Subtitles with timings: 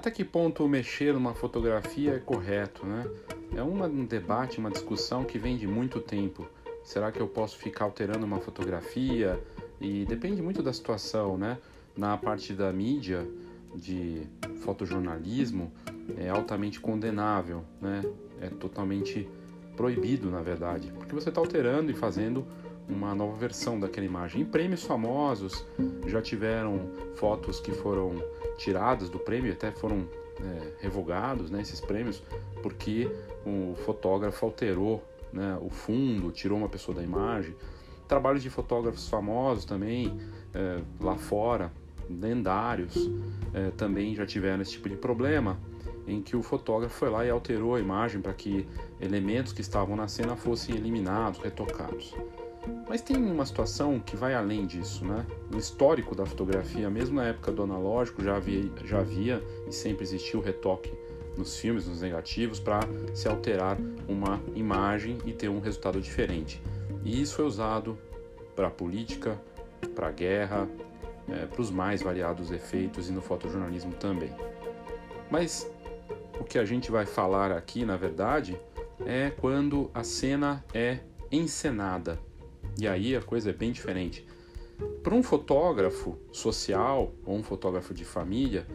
[0.00, 3.06] Até que ponto mexer numa fotografia é correto, né?
[3.54, 6.48] É um debate, uma discussão que vem de muito tempo.
[6.82, 9.38] Será que eu posso ficar alterando uma fotografia?
[9.78, 11.58] E depende muito da situação, né?
[11.94, 13.28] Na parte da mídia,
[13.74, 14.22] de
[14.62, 15.70] fotojornalismo,
[16.16, 18.00] é altamente condenável, né?
[18.40, 19.28] É totalmente
[19.76, 22.46] proibido, na verdade, porque você está alterando e fazendo
[22.88, 24.40] uma nova versão daquela imagem.
[24.40, 25.62] Em prêmios famosos
[26.06, 28.14] já tiveram fotos que foram
[28.60, 30.06] tiradas do prêmio, até foram
[30.38, 32.22] é, revogados né, esses prêmios,
[32.62, 33.10] porque
[33.44, 35.02] o fotógrafo alterou
[35.32, 37.54] né, o fundo, tirou uma pessoa da imagem.
[38.06, 40.20] Trabalhos de fotógrafos famosos também,
[40.52, 41.72] é, lá fora,
[42.08, 43.10] lendários,
[43.54, 45.58] é, também já tiveram esse tipo de problema,
[46.06, 48.66] em que o fotógrafo foi lá e alterou a imagem para que
[49.00, 52.14] elementos que estavam na cena fossem eliminados, retocados.
[52.88, 55.24] Mas tem uma situação que vai além disso, né?
[55.50, 60.02] No histórico da fotografia, mesmo na época do analógico, já havia, já havia e sempre
[60.02, 60.92] existiu retoque
[61.36, 62.80] nos filmes, nos negativos, para
[63.14, 63.78] se alterar
[64.08, 66.60] uma imagem e ter um resultado diferente.
[67.04, 67.96] E isso é usado
[68.56, 69.40] para a política,
[69.94, 70.68] para a guerra,
[71.28, 74.34] é, para os mais variados efeitos e no fotojornalismo também.
[75.30, 75.70] Mas
[76.40, 78.60] o que a gente vai falar aqui, na verdade,
[79.06, 80.98] é quando a cena é
[81.30, 82.18] encenada
[82.80, 84.26] e aí a coisa é bem diferente.
[85.02, 88.66] Para um fotógrafo social ou um fotógrafo de família,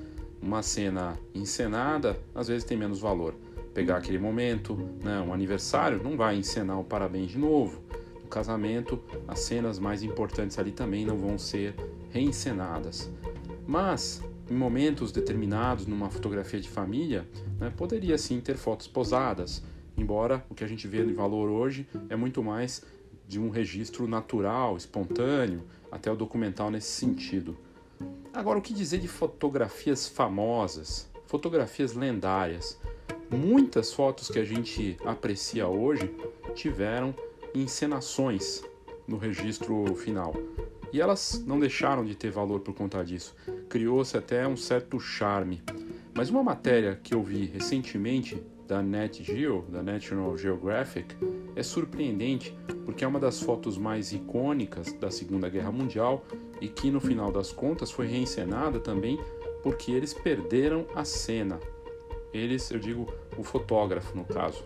[0.41, 3.33] uma cena encenada às vezes tem menos valor.
[3.73, 7.81] Pegar aquele momento, né, um aniversário, não vai encenar o parabéns de novo.
[8.21, 11.75] No casamento, as cenas mais importantes ali também não vão ser
[12.11, 13.11] reencenadas.
[13.67, 17.27] Mas em momentos determinados numa fotografia de família,
[17.59, 19.63] né, poderia sim ter fotos posadas,
[19.97, 22.83] embora o que a gente vê de valor hoje é muito mais
[23.27, 27.57] de um registro natural, espontâneo, até o documental nesse sentido.
[28.33, 32.79] Agora, o que dizer de fotografias famosas, fotografias lendárias?
[33.31, 36.13] Muitas fotos que a gente aprecia hoje
[36.53, 37.15] tiveram
[37.53, 38.63] encenações
[39.07, 40.33] no registro final.
[40.91, 43.35] E elas não deixaram de ter valor por conta disso.
[43.69, 45.61] Criou-se até um certo charme.
[46.13, 51.15] Mas uma matéria que eu vi recentemente da Net Geo, da National Geographic,
[51.55, 56.23] é surpreendente porque é uma das fotos mais icônicas da Segunda Guerra Mundial
[56.59, 59.19] e que no final das contas foi reencenada também
[59.61, 61.59] porque eles perderam a cena.
[62.33, 64.63] Eles, eu digo, o fotógrafo no caso.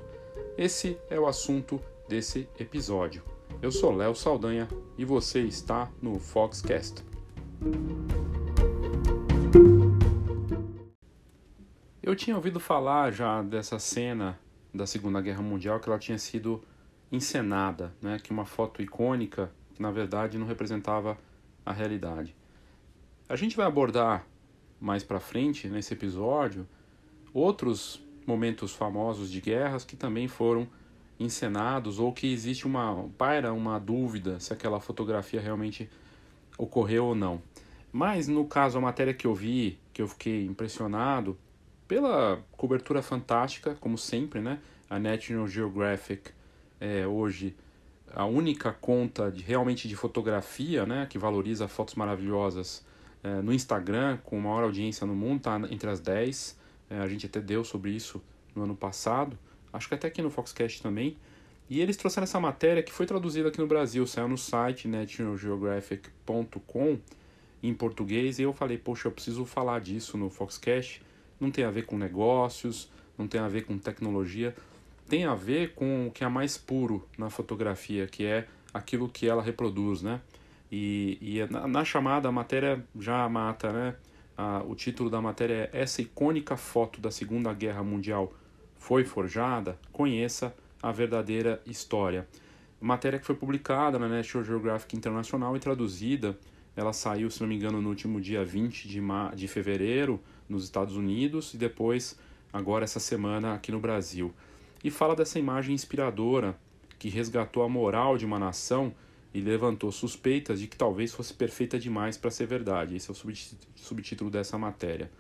[0.58, 3.24] Esse é o assunto desse episódio.
[3.62, 4.68] Eu sou Léo Saldanha
[4.98, 7.04] e você está no Foxcast.
[12.10, 14.36] Eu tinha ouvido falar já dessa cena
[14.74, 16.60] da Segunda Guerra Mundial que ela tinha sido
[17.12, 18.18] encenada, né?
[18.18, 21.20] que uma foto icônica que na verdade não representava
[21.64, 22.36] a realidade.
[23.30, 24.26] A gente vai abordar
[24.82, 26.68] mais para frente nesse episódio
[27.32, 30.68] outros momentos famosos de guerras que também foram
[31.20, 35.88] encenados ou que existe uma paira uma dúvida se aquela fotografia realmente
[36.58, 37.40] ocorreu ou não.
[37.92, 41.38] Mas no caso a matéria que eu vi, que eu fiquei impressionado,
[41.90, 44.60] pela cobertura fantástica, como sempre, né?
[44.88, 46.30] A National Geographic
[46.80, 47.56] é hoje
[48.14, 51.08] a única conta de, realmente de fotografia, né?
[51.10, 52.86] Que valoriza fotos maravilhosas
[53.24, 56.56] é, no Instagram, com maior audiência no mundo, tá entre as 10.
[56.92, 58.22] É, a gente até deu sobre isso
[58.56, 59.36] no ano passado.
[59.74, 61.18] Acho que até aqui no Foxcast também.
[61.68, 67.00] E eles trouxeram essa matéria que foi traduzida aqui no Brasil, saiu no site nationalgeographic.com
[67.64, 68.38] em português.
[68.38, 71.09] E eu falei, poxa, eu preciso falar disso no Foxcast
[71.40, 74.56] não tem a ver com negócios, não tem a ver com tecnologia,
[75.08, 79.28] tem a ver com o que é mais puro na fotografia, que é aquilo que
[79.28, 80.22] ela reproduz, né?
[80.72, 83.96] E, e na, na chamada a matéria já mata, né?
[84.38, 88.34] Ah, o título da matéria é Essa icônica foto da Segunda Guerra Mundial
[88.78, 89.78] foi forjada?
[89.92, 92.28] Conheça a verdadeira história.
[92.80, 96.38] Matéria que foi publicada na National Geographic Internacional e traduzida.
[96.76, 99.02] Ela saiu, se não me engano, no último dia 20 de,
[99.36, 102.20] de fevereiro nos Estados Unidos e depois,
[102.52, 104.34] agora essa semana, aqui no Brasil.
[104.84, 106.58] E fala dessa imagem inspiradora
[106.98, 108.94] que resgatou a moral de uma nação
[109.34, 112.96] e levantou suspeitas de que talvez fosse perfeita demais para ser verdade.
[112.96, 113.16] Esse é o
[113.76, 115.12] subtítulo dessa matéria.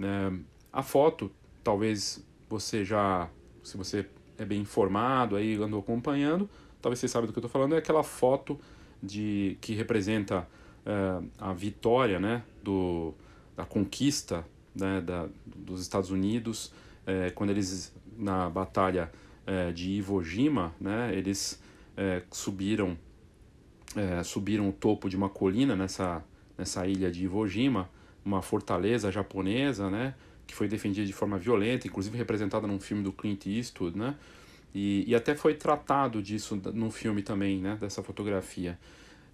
[0.00, 0.32] É,
[0.72, 1.30] a foto,
[1.62, 3.30] talvez você já,
[3.62, 6.48] se você é bem informado, aí andou acompanhando,
[6.82, 8.58] talvez você saiba do que eu estou falando, é aquela foto
[9.02, 10.46] de que representa
[10.84, 13.14] é, a vitória né, do,
[13.56, 14.44] da conquista
[14.78, 16.72] né, da, dos Estados Unidos,
[17.06, 19.10] é, quando eles, na batalha
[19.46, 21.60] é, de Iwo Jima, né, eles
[21.96, 22.96] é, subiram,
[23.96, 26.22] é, subiram o topo de uma colina nessa,
[26.58, 27.88] nessa ilha de Iwo Jima,
[28.24, 30.14] uma fortaleza japonesa, né,
[30.46, 34.14] que foi defendida de forma violenta, inclusive representada num filme do Clint Eastwood, né?
[34.74, 37.76] E, e até foi tratado disso no filme também, né?
[37.80, 38.78] Dessa fotografia.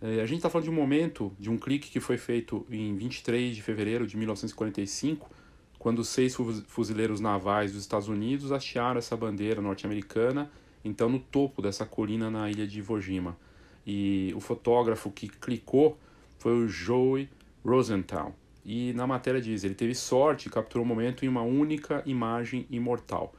[0.02, 2.96] É, a gente está falando de um momento, de um clique que foi feito em
[2.96, 5.30] 23 de fevereiro de 1945,
[5.78, 10.50] quando seis fuzileiros navais dos Estados Unidos hastearam essa bandeira norte-americana,
[10.84, 13.36] então no topo dessa colina na ilha de Iwo Jima.
[13.86, 15.96] E o fotógrafo que clicou
[16.36, 17.28] foi o Joey
[17.64, 18.34] Rosenthal.
[18.64, 22.66] E na matéria diz, ele teve sorte e capturou o momento em uma única imagem
[22.70, 23.32] imortal.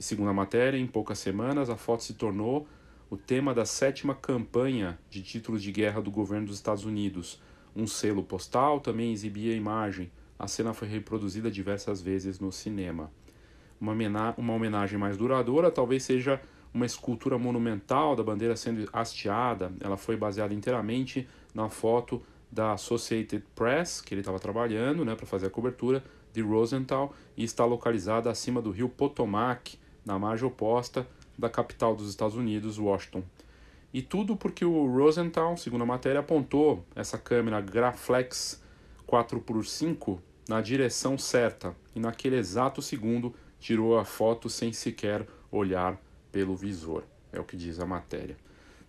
[0.00, 2.66] segundo a matéria, em poucas semanas, a foto se tornou
[3.10, 7.40] o tema da sétima campanha de títulos de guerra do governo dos Estados Unidos.
[7.74, 13.10] Um selo postal também exibia a imagem, a cena foi reproduzida diversas vezes no cinema.
[13.80, 13.92] Uma,
[14.54, 16.40] homenagem mais duradoura talvez seja
[16.74, 19.72] uma escultura monumental da bandeira sendo hasteada.
[19.80, 25.26] Ela foi baseada inteiramente na foto da Associated Press, que ele estava trabalhando né, para
[25.26, 31.06] fazer a cobertura, de Rosenthal, e está localizada acima do rio Potomac, na margem oposta
[31.38, 33.22] da capital dos Estados Unidos, Washington.
[33.92, 38.62] E tudo porque o Rosenthal, segundo a matéria, apontou essa câmera Graflex
[39.06, 40.18] 4x5
[40.48, 45.98] na direção certa e naquele exato segundo tirou a foto sem sequer olhar
[46.30, 47.04] pelo visor.
[47.32, 48.36] É o que diz a matéria.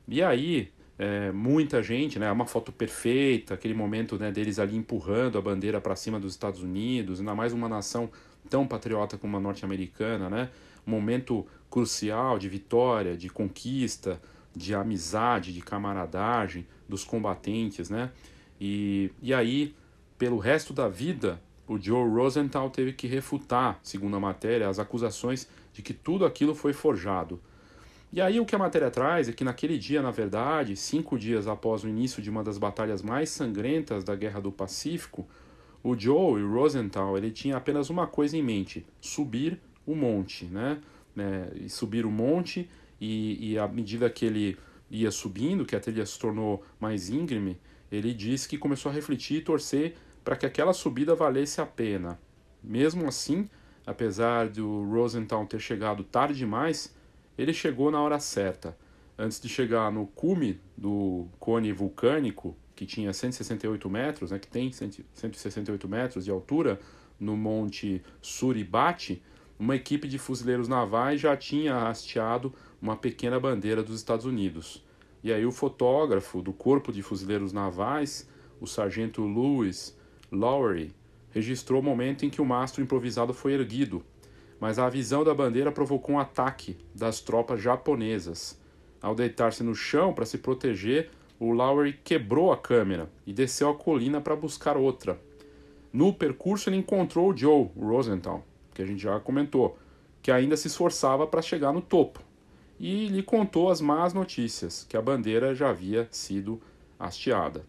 [0.07, 5.37] E aí, é, muita gente, né, uma foto perfeita, aquele momento né, deles ali empurrando
[5.37, 8.09] a bandeira para cima dos Estados Unidos, ainda mais uma nação
[8.49, 10.49] tão patriota como a norte-americana, né,
[10.85, 14.21] um momento crucial de vitória, de conquista,
[14.55, 18.11] de amizade, de camaradagem dos combatentes, né,
[18.59, 19.73] e, e aí,
[20.17, 25.47] pelo resto da vida, o Joe Rosenthal teve que refutar, segundo a matéria, as acusações
[25.71, 27.39] de que tudo aquilo foi forjado.
[28.11, 31.47] E aí o que a matéria traz é que naquele dia, na verdade, cinco dias
[31.47, 35.27] após o início de uma das batalhas mais sangrentas da Guerra do Pacífico,
[35.83, 40.79] o Joe Rosenthal ele tinha apenas uma coisa em mente: subir o monte, né?
[41.19, 41.51] Né?
[41.55, 42.69] E subir o monte
[42.99, 44.57] e, e à medida que ele
[44.89, 47.59] ia subindo, que a trilha se tornou mais íngreme,
[47.91, 52.19] ele disse que começou a refletir e torcer para que aquela subida valesse a pena.
[52.63, 53.49] Mesmo assim,
[53.85, 56.95] apesar do Rosenthal ter chegado tarde demais,
[57.37, 58.77] ele chegou na hora certa.
[59.17, 64.71] Antes de chegar no cume do cone vulcânico, que tinha 168 metros, né, que tem
[64.71, 66.79] 168 metros de altura,
[67.19, 69.21] no Monte Suribati,
[69.59, 74.81] uma equipe de fuzileiros navais já tinha hasteado uma pequena bandeira dos Estados Unidos.
[75.21, 78.25] E aí o fotógrafo do Corpo de Fuzileiros Navais,
[78.61, 79.97] o sargento Lewis
[80.31, 80.95] Lowry
[81.31, 84.01] registrou o momento em que o mastro improvisado foi erguido,
[84.61, 88.57] mas a visão da bandeira provocou um ataque das tropas japonesas.
[89.01, 93.75] Ao deitar-se no chão para se proteger, o Lowry quebrou a câmera e desceu a
[93.75, 95.19] colina para buscar outra.
[95.91, 98.45] No percurso, ele encontrou o Joe Rosenthal,
[98.79, 99.77] que a gente já comentou,
[100.21, 102.21] que ainda se esforçava para chegar no topo,
[102.79, 106.61] e lhe contou as más notícias, que a bandeira já havia sido
[106.97, 107.63] hasteada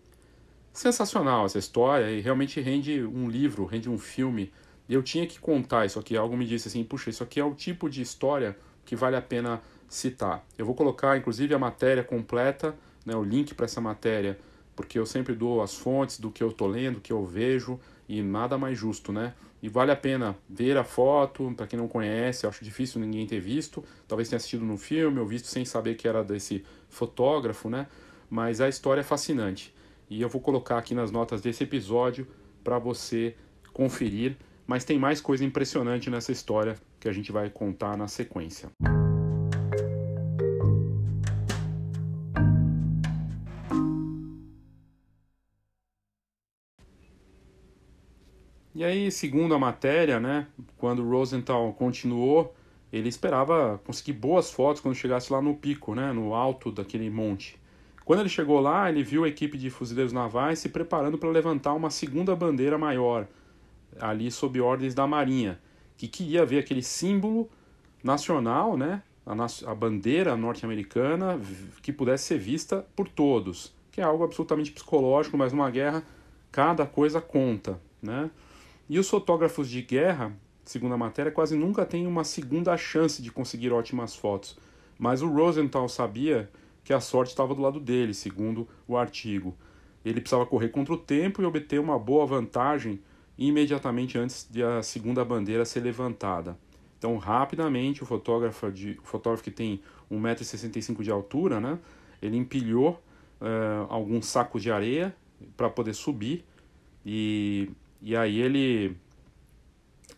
[0.73, 4.53] sensacional essa história e realmente rende um livro, rende um filme.
[4.89, 6.17] Eu tinha que contar isso aqui.
[6.17, 9.23] Algo me disse assim: puxa, isso aqui é o tipo de história que vale a
[9.23, 10.45] pena citar.
[10.57, 12.75] Eu vou colocar inclusive a matéria completa,
[13.05, 14.39] né, o link para essa matéria,
[14.75, 17.79] porque eu sempre dou as fontes do que eu estou lendo, do que eu vejo
[18.09, 19.35] e nada mais justo, né?
[19.63, 23.41] E vale a pena ver a foto, para quem não conhece, acho difícil ninguém ter
[23.41, 27.87] visto, talvez tenha assistido no filme ou visto sem saber que era desse fotógrafo, né?
[28.29, 29.75] Mas a história é fascinante
[30.09, 32.27] e eu vou colocar aqui nas notas desse episódio
[32.65, 33.35] para você
[33.73, 34.37] conferir.
[34.67, 38.71] Mas tem mais coisa impressionante nessa história que a gente vai contar na sequência.
[48.81, 50.47] E aí, segundo a matéria, né,
[50.79, 52.55] quando Rosenthal continuou,
[52.91, 57.61] ele esperava conseguir boas fotos quando chegasse lá no pico, né, no alto daquele monte.
[58.07, 61.75] Quando ele chegou lá, ele viu a equipe de fuzileiros navais se preparando para levantar
[61.75, 63.29] uma segunda bandeira maior,
[64.01, 65.61] ali sob ordens da Marinha,
[65.99, 67.51] que queria ver aquele símbolo
[68.03, 71.39] nacional, né, a, bandeira norte-americana,
[71.83, 76.03] que pudesse ser vista por todos, que é algo absolutamente psicológico, mas numa guerra
[76.51, 78.31] cada coisa conta, né?
[78.91, 83.31] E os fotógrafos de guerra, segundo a matéria, quase nunca têm uma segunda chance de
[83.31, 84.59] conseguir ótimas fotos.
[84.99, 86.51] Mas o Rosenthal sabia
[86.83, 89.55] que a sorte estava do lado dele, segundo o artigo.
[90.05, 92.99] Ele precisava correr contra o tempo e obter uma boa vantagem
[93.39, 96.59] imediatamente antes de a segunda bandeira ser levantada.
[96.99, 99.81] Então, rapidamente, o fotógrafo, de, o fotógrafo que tem
[100.11, 101.79] 1,65m de altura, né,
[102.21, 103.01] ele empilhou
[103.41, 105.15] uh, alguns sacos de areia
[105.57, 106.45] para poder subir
[107.07, 107.71] e,
[108.03, 108.97] e aí ele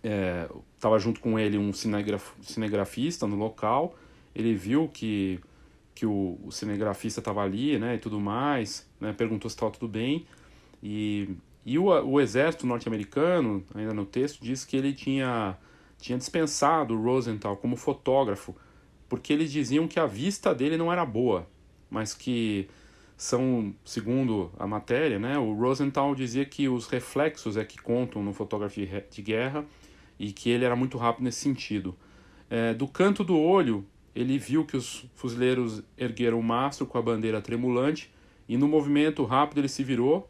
[0.03, 3.97] estava é, junto com ele um cinegraf, cinegrafista no local.
[4.35, 5.41] Ele viu que,
[5.95, 9.89] que o, o cinegrafista estava ali, né, e tudo mais, né, perguntou se estava tudo
[9.89, 10.27] bem.
[10.83, 15.57] E, e o, o exército norte-americano, ainda no texto, diz que ele tinha,
[15.99, 18.57] tinha dispensado o Rosenthal como fotógrafo,
[19.09, 21.47] porque eles diziam que a vista dele não era boa,
[21.91, 22.69] mas que
[23.23, 28.33] são, segundo a matéria, né, o Rosenthal dizia que os reflexos é que contam no
[28.33, 29.64] fotografia de guerra
[30.19, 31.97] e que ele era muito rápido nesse sentido.
[32.50, 37.02] É, do canto do olho, ele viu que os fuzileiros ergueram o mastro com a
[37.02, 38.12] bandeira tremulante
[38.49, 40.29] e no movimento rápido ele se virou,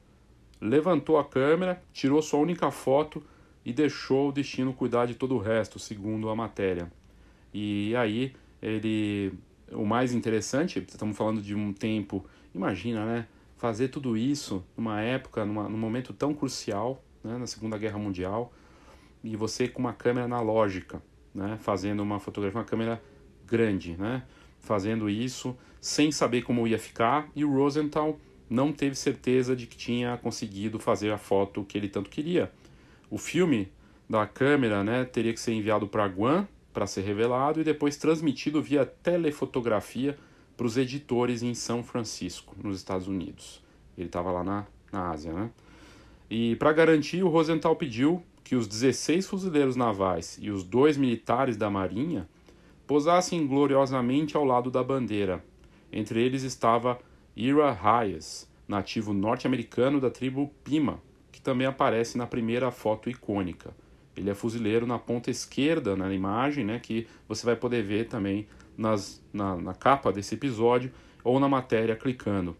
[0.61, 3.23] levantou a câmera, tirou sua única foto
[3.65, 6.93] e deixou o destino cuidar de todo o resto, segundo a matéria.
[7.55, 9.33] E aí ele,
[9.73, 12.23] o mais interessante, estamos falando de um tempo,
[12.55, 13.27] imagina, né?
[13.57, 18.53] Fazer tudo isso numa época, numa, num momento tão crucial, né, na Segunda Guerra Mundial,
[19.23, 21.01] e você com uma câmera analógica,
[21.33, 23.01] né, fazendo uma fotografia, uma câmera
[23.47, 24.25] grande, né,
[24.61, 28.19] fazendo isso sem saber como ia ficar, e o Rosenthal
[28.51, 32.53] não teve certeza de que tinha conseguido fazer a foto que ele tanto queria.
[33.09, 33.71] O filme
[34.11, 38.63] da câmera né, teria que ser enviado para Guam para ser revelado e depois transmitido
[38.63, 40.19] via telefotografia
[40.63, 43.61] para os editores em São Francisco, nos Estados Unidos.
[43.99, 45.33] Ele estava lá na, na Ásia.
[45.33, 45.51] Né?
[46.31, 51.57] E para garantir, o Rosenthal pediu que os 16 fuzileiros navais e os dois militares
[51.57, 52.29] da Marinha
[52.87, 55.45] posassem gloriosamente ao lado da bandeira.
[55.93, 56.97] Entre eles estava
[57.35, 61.03] Ira Hayes, nativo norte-americano da tribo Pima,
[61.33, 63.75] que também aparece na primeira foto icônica.
[64.17, 68.47] Ele é fuzileiro na ponta esquerda na imagem, né, que você vai poder ver também
[68.83, 70.91] nas, na, na capa desse episódio
[71.23, 72.57] ou na matéria clicando.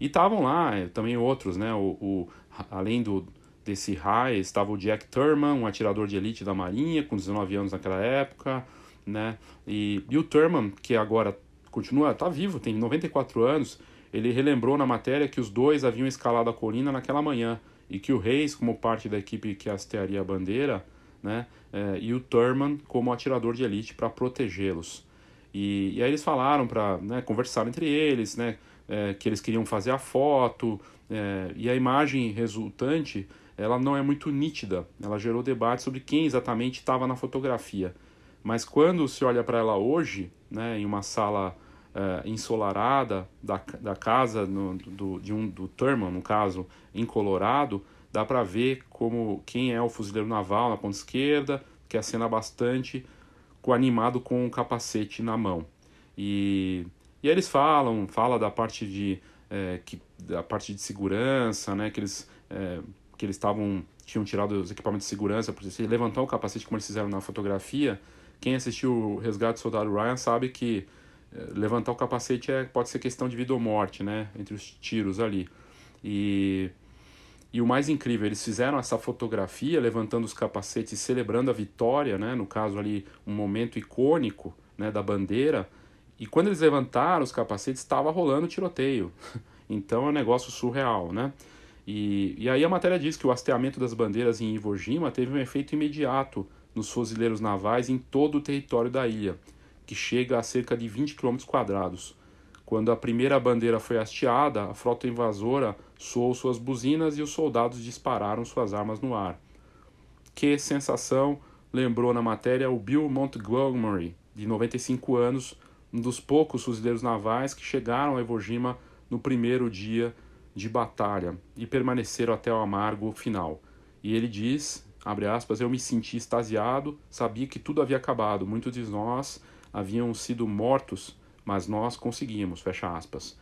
[0.00, 2.28] E estavam lá eh, também outros, né, o, o
[2.70, 3.24] além do,
[3.64, 7.72] desse Hayes, estava o Jack Thurman, um atirador de elite da Marinha, com 19 anos
[7.72, 8.66] naquela época,
[9.06, 11.38] né, e, e o Thurman, que agora
[11.70, 13.78] continua, está vivo, tem 94 anos,
[14.12, 18.12] ele relembrou na matéria que os dois haviam escalado a colina naquela manhã e que
[18.12, 20.84] o Reis, como parte da equipe que hastearia a bandeira,
[21.22, 25.08] né, é, e o Thurman como atirador de elite para protegê-los.
[25.52, 28.56] E, e, aí eles falaram para né, conversar entre eles, né,
[28.88, 30.80] é, que eles queriam fazer a foto,
[31.10, 36.24] é, e a imagem resultante ela não é muito nítida, ela gerou debate sobre quem
[36.24, 37.94] exatamente estava na fotografia.
[38.42, 41.54] Mas quando se olha para ela hoje, né, em uma sala
[41.94, 47.84] uh, ensolarada da, da casa no, do, de um, do Thurman, no caso, em Colorado,
[48.10, 52.02] dá para ver como quem é o fuzileiro naval na ponta esquerda, que é a
[52.02, 53.04] cena bastante
[53.68, 55.66] animado com o capacete na mão.
[56.16, 56.86] E,
[57.22, 62.00] e eles falam, fala da parte de é, que, da parte de segurança, né, que
[62.00, 62.80] eles é,
[63.16, 66.76] que eles estavam tinham tirado os equipamentos de segurança, porque se levantar o capacete como
[66.76, 68.00] eles fizeram na fotografia,
[68.40, 70.86] quem assistiu o Resgate do Soldado Ryan sabe que
[71.54, 74.28] levantar o capacete é, pode ser questão de vida ou morte, né?
[74.38, 75.48] Entre os tiros ali.
[76.02, 76.70] E,
[77.52, 82.34] e o mais incrível, eles fizeram essa fotografia levantando os capacetes, celebrando a vitória, né?
[82.34, 85.68] No caso ali, um momento icônico né, da bandeira.
[86.18, 89.12] E quando eles levantaram os capacetes, estava rolando tiroteio.
[89.72, 91.32] Então é um negócio surreal, né?
[91.86, 95.32] E, e aí a matéria diz que o hasteamento das bandeiras em Iwo Jima teve
[95.32, 99.38] um efeito imediato nos fuzileiros navais em todo o território da ilha
[99.90, 102.14] que chega a cerca de 20 km quadrados.
[102.70, 107.82] Quando a primeira bandeira foi hasteada, a frota invasora soou suas buzinas e os soldados
[107.82, 109.40] dispararam suas armas no ar.
[110.36, 111.40] Que sensação,
[111.72, 115.58] lembrou na matéria o Bill Montgomery, de 95 anos,
[115.92, 118.78] um dos poucos fuzileiros navais que chegaram a Iwo Jima
[119.10, 120.14] no primeiro dia
[120.54, 123.60] de batalha e permaneceram até o amargo final.
[124.00, 124.88] E ele diz,
[125.34, 130.46] aspas, eu me senti extasiado, sabia que tudo havia acabado, muitos de nós haviam sido
[130.46, 131.18] mortos,
[131.50, 133.36] mas nós conseguimos, fecha aspas.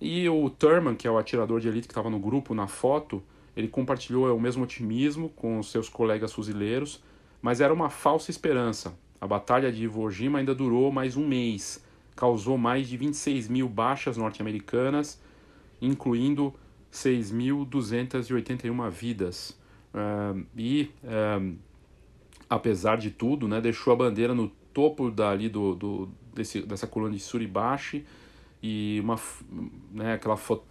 [0.00, 3.22] E o Thurman, que é o atirador de elite que estava no grupo na foto,
[3.56, 7.00] ele compartilhou o mesmo otimismo com os seus colegas fuzileiros,
[7.40, 8.92] mas era uma falsa esperança.
[9.20, 11.86] A batalha de Iwo Jima ainda durou mais um mês,
[12.16, 15.22] causou mais de 26 mil baixas norte-americanas,
[15.80, 16.52] incluindo
[16.92, 19.56] 6.281 vidas.
[19.94, 21.54] Uh, e, uh,
[22.50, 27.14] apesar de tudo, né, deixou a bandeira no topo dali do, do desse, dessa coluna
[27.14, 28.04] de Suribashi
[28.62, 29.18] e uma
[29.90, 30.62] né, aquela, fo,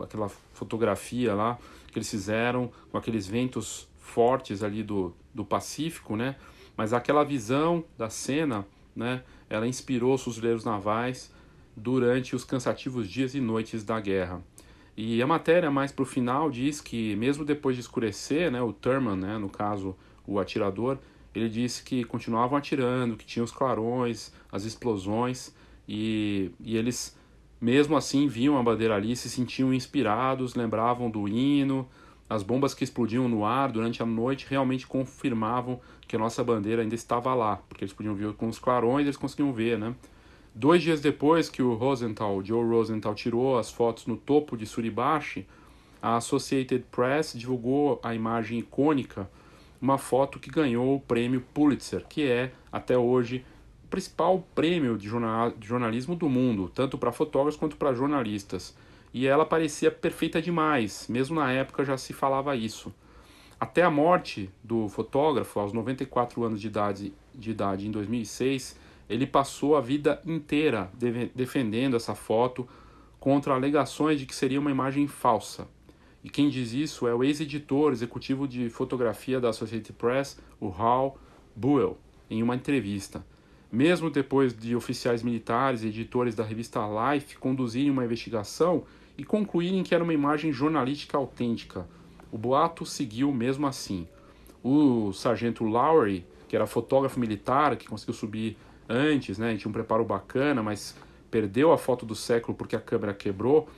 [0.00, 1.58] aquela fotografia lá
[1.90, 6.36] que eles fizeram com aqueles ventos fortes ali do, do Pacífico, né?
[6.76, 9.22] Mas aquela visão da cena, né?
[9.48, 11.32] Ela inspirou os fuzileiros navais
[11.76, 14.42] durante os cansativos dias e noites da guerra.
[14.96, 18.60] E a matéria mais para o final diz que mesmo depois de escurecer, né?
[18.62, 19.38] O Thurman, né?
[19.38, 20.98] No caso o atirador,
[21.34, 25.54] ele disse que continuavam atirando, que tinham os clarões, as explosões,
[25.88, 27.16] e, e eles,
[27.60, 31.88] mesmo assim, viam a bandeira ali, se sentiam inspirados, lembravam do hino,
[32.28, 36.82] as bombas que explodiam no ar durante a noite realmente confirmavam que a nossa bandeira
[36.82, 39.94] ainda estava lá, porque eles podiam ver com os clarões, eles conseguiam ver, né?
[40.54, 45.46] Dois dias depois que o Rosenthal, Joe Rosenthal, tirou as fotos no topo de Suribachi,
[46.02, 49.30] a Associated Press divulgou a imagem icônica,
[49.80, 53.44] uma foto que ganhou o prêmio Pulitzer, que é, até hoje,
[53.84, 58.76] o principal prêmio de jornalismo do mundo, tanto para fotógrafos quanto para jornalistas.
[59.12, 62.92] E ela parecia perfeita demais, mesmo na época já se falava isso.
[63.58, 69.26] Até a morte do fotógrafo, aos 94 anos de idade, de idade em 2006, ele
[69.26, 70.90] passou a vida inteira
[71.34, 72.66] defendendo essa foto
[73.18, 75.68] contra alegações de que seria uma imagem falsa.
[76.22, 81.18] E quem diz isso é o ex-editor executivo de fotografia da Associated Press, o Hal
[81.56, 81.98] Buell,
[82.28, 83.24] em uma entrevista.
[83.72, 88.84] Mesmo depois de oficiais militares e editores da revista Life conduzirem uma investigação
[89.16, 91.86] e concluírem que era uma imagem jornalística autêntica,
[92.32, 94.06] o boato seguiu mesmo assim.
[94.62, 98.56] O sargento Lowry, que era fotógrafo militar, que conseguiu subir
[98.88, 100.96] antes, né, tinha um preparo bacana, mas
[101.30, 103.68] perdeu a foto do século porque a câmera quebrou,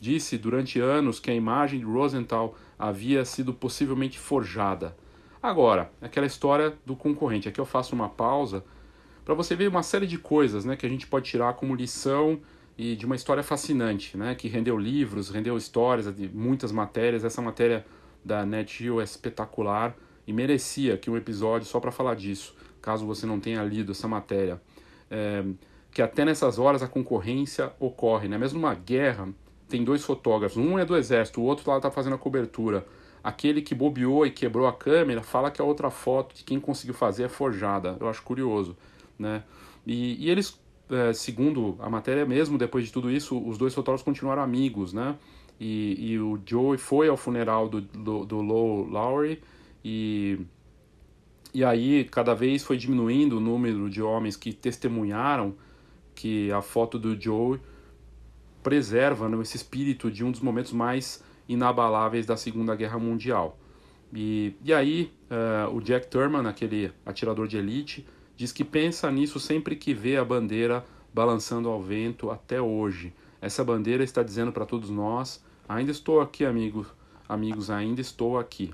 [0.00, 4.96] disse durante anos que a imagem de Rosenthal havia sido possivelmente forjada.
[5.42, 7.48] Agora, aquela história do concorrente.
[7.48, 8.64] Aqui eu faço uma pausa
[9.24, 12.40] para você ver uma série de coisas né, que a gente pode tirar como lição
[12.76, 17.24] e de uma história fascinante, né, que rendeu livros, rendeu histórias, muitas matérias.
[17.24, 17.84] Essa matéria
[18.24, 19.94] da NetGeo é espetacular
[20.26, 24.08] e merecia aqui um episódio só para falar disso, caso você não tenha lido essa
[24.08, 24.60] matéria.
[25.10, 25.44] É,
[25.90, 28.38] que até nessas horas a concorrência ocorre, né?
[28.38, 29.28] mesmo numa guerra,
[29.70, 32.84] tem dois fotógrafos, um é do exército, o outro lá está fazendo a cobertura.
[33.22, 36.94] Aquele que bobeou e quebrou a câmera fala que a outra foto de quem conseguiu
[36.94, 37.96] fazer é forjada.
[38.00, 38.76] Eu acho curioso,
[39.18, 39.44] né?
[39.86, 40.58] E, e eles,
[40.90, 45.16] é, segundo a matéria mesmo, depois de tudo isso, os dois fotógrafos continuaram amigos, né?
[45.60, 49.42] E, e o Joey foi ao funeral do, do, do Low Lowry
[49.84, 50.40] e,
[51.52, 55.54] e aí cada vez foi diminuindo o número de homens que testemunharam
[56.14, 57.60] que a foto do Joey
[58.62, 63.58] preserva né, esse espírito de um dos momentos mais inabaláveis da Segunda Guerra Mundial.
[64.12, 69.38] E, e aí uh, o Jack Thurman, aquele atirador de elite, diz que pensa nisso
[69.38, 73.12] sempre que vê a bandeira balançando ao vento até hoje.
[73.40, 76.86] Essa bandeira está dizendo para todos nós: ainda estou aqui, amigos,
[77.28, 78.72] amigos, ainda estou aqui.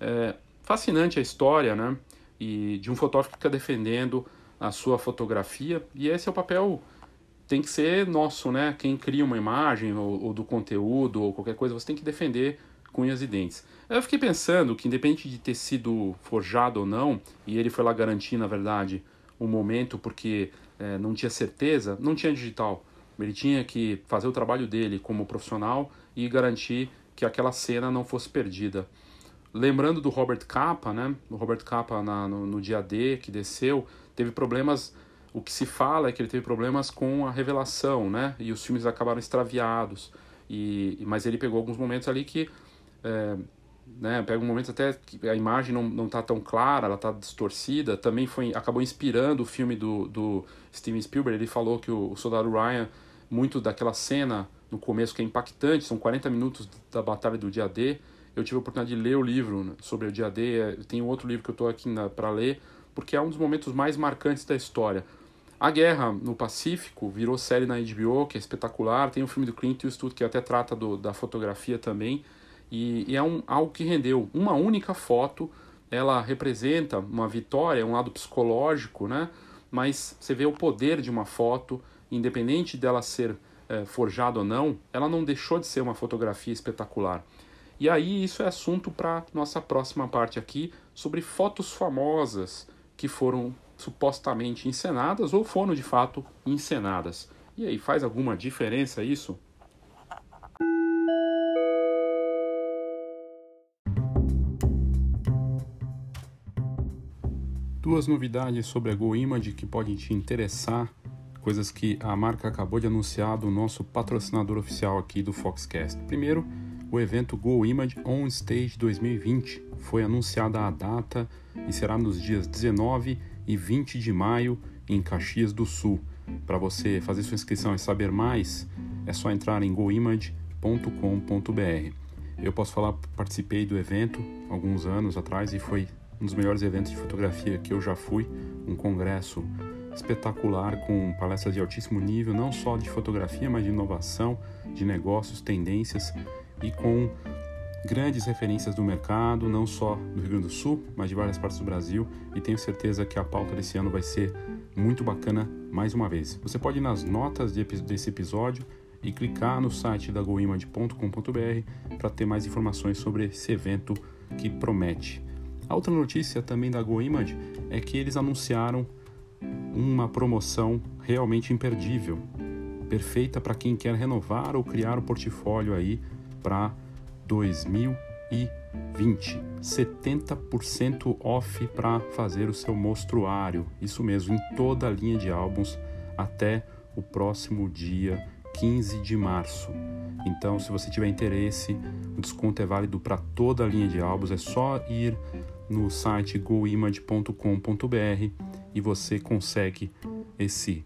[0.00, 1.96] É fascinante a história, né?
[2.38, 4.26] E de um fotógrafo que fica defendendo
[4.60, 6.82] a sua fotografia, e esse é o papel
[7.48, 8.76] tem que ser nosso, né?
[8.78, 12.60] Quem cria uma imagem ou, ou, do conteúdo ou qualquer coisa, você tem que defender
[12.92, 13.64] com unhas e dentes.
[13.88, 17.92] Eu fiquei pensando que, independente de ter sido forjado ou não, e ele foi lá
[17.92, 19.02] garantir, na verdade,
[19.40, 22.84] um momento porque é, não tinha certeza, não tinha digital.
[23.18, 28.04] Ele tinha que fazer o trabalho dele como profissional e garantir que aquela cena não
[28.04, 28.86] fosse perdida.
[29.52, 31.14] Lembrando do Robert Capa, né?
[31.30, 34.94] O Robert Capa na, no, no dia D que desceu, teve problemas
[35.38, 38.34] o que se fala é que ele teve problemas com a revelação, né?
[38.38, 40.12] E os filmes acabaram extraviados.
[40.48, 42.48] E, mas ele pegou alguns momentos ali que.
[43.02, 43.36] É,
[44.00, 47.10] né, pega um momento até que a imagem não, não tá tão clara, ela tá
[47.10, 47.96] distorcida.
[47.96, 51.38] Também foi acabou inspirando o filme do, do Steven Spielberg.
[51.38, 52.88] Ele falou que o, o Soldado Ryan,
[53.30, 57.68] muito daquela cena no começo que é impactante, são 40 minutos da batalha do dia
[57.68, 57.98] D.
[58.36, 60.76] Eu tive a oportunidade de ler o livro né, sobre o dia D.
[60.86, 62.60] Tem outro livro que eu estou aqui para ler,
[62.94, 65.04] porque é um dos momentos mais marcantes da história.
[65.60, 69.10] A Guerra no Pacífico virou série na HBO, que é espetacular.
[69.10, 72.24] Tem o filme do Clint Eastwood, que até trata do, da fotografia também.
[72.70, 74.28] E, e, é um, algo que rendeu.
[74.32, 75.50] Uma única foto,
[75.90, 79.30] ela representa uma vitória, um lado psicológico, né?
[79.68, 83.36] Mas você vê o poder de uma foto, independente dela ser
[83.68, 87.24] é, forjada ou não, ela não deixou de ser uma fotografia espetacular.
[87.80, 93.54] E aí isso é assunto para nossa próxima parte aqui, sobre fotos famosas que foram
[93.78, 97.30] supostamente encenadas ou foram de fato encenadas.
[97.56, 99.38] E aí, faz alguma diferença isso?
[107.80, 110.92] Duas novidades sobre a GoImage que podem te interessar,
[111.40, 115.98] coisas que a marca acabou de anunciar do nosso patrocinador oficial aqui do Foxcast.
[116.04, 116.44] Primeiro,
[116.90, 121.28] o evento GoImage On Stage 2020 foi anunciada a data
[121.66, 125.98] e será nos dias 19 e 20 de maio em Caxias do Sul.
[126.46, 128.68] Para você fazer sua inscrição e saber mais,
[129.06, 131.92] é só entrar em goimage.com.br.
[132.40, 135.88] Eu posso falar, participei do evento alguns anos atrás e foi
[136.20, 138.28] um dos melhores eventos de fotografia que eu já fui,
[138.66, 139.42] um congresso
[139.94, 144.38] espetacular com palestras de altíssimo nível, não só de fotografia, mas de inovação,
[144.74, 146.12] de negócios, tendências
[146.62, 147.10] e com
[147.84, 151.58] grandes referências do mercado, não só do Rio Grande do Sul, mas de várias partes
[151.58, 154.34] do Brasil, e tenho certeza que a pauta desse ano vai ser
[154.76, 156.38] muito bacana mais uma vez.
[156.42, 158.64] Você pode ir nas notas desse episódio
[159.02, 163.94] e clicar no site da goimage.com.br para ter mais informações sobre esse evento
[164.36, 165.22] que promete.
[165.68, 167.36] A outra notícia também da GoImage
[167.70, 168.86] é que eles anunciaram
[169.74, 172.18] uma promoção realmente imperdível,
[172.88, 176.00] perfeita para quem quer renovar ou criar o portfólio aí
[176.42, 176.72] para
[177.28, 179.40] 2020.
[179.62, 183.66] 70% off para fazer o seu mostruário.
[183.80, 185.78] Isso mesmo, em toda a linha de álbuns
[186.16, 189.70] até o próximo dia 15 de março.
[190.26, 191.76] Então, se você tiver interesse,
[192.16, 194.30] o desconto é válido para toda a linha de álbuns.
[194.30, 195.16] É só ir
[195.68, 198.30] no site goimage.com.br
[198.74, 199.92] e você consegue
[200.38, 200.84] esse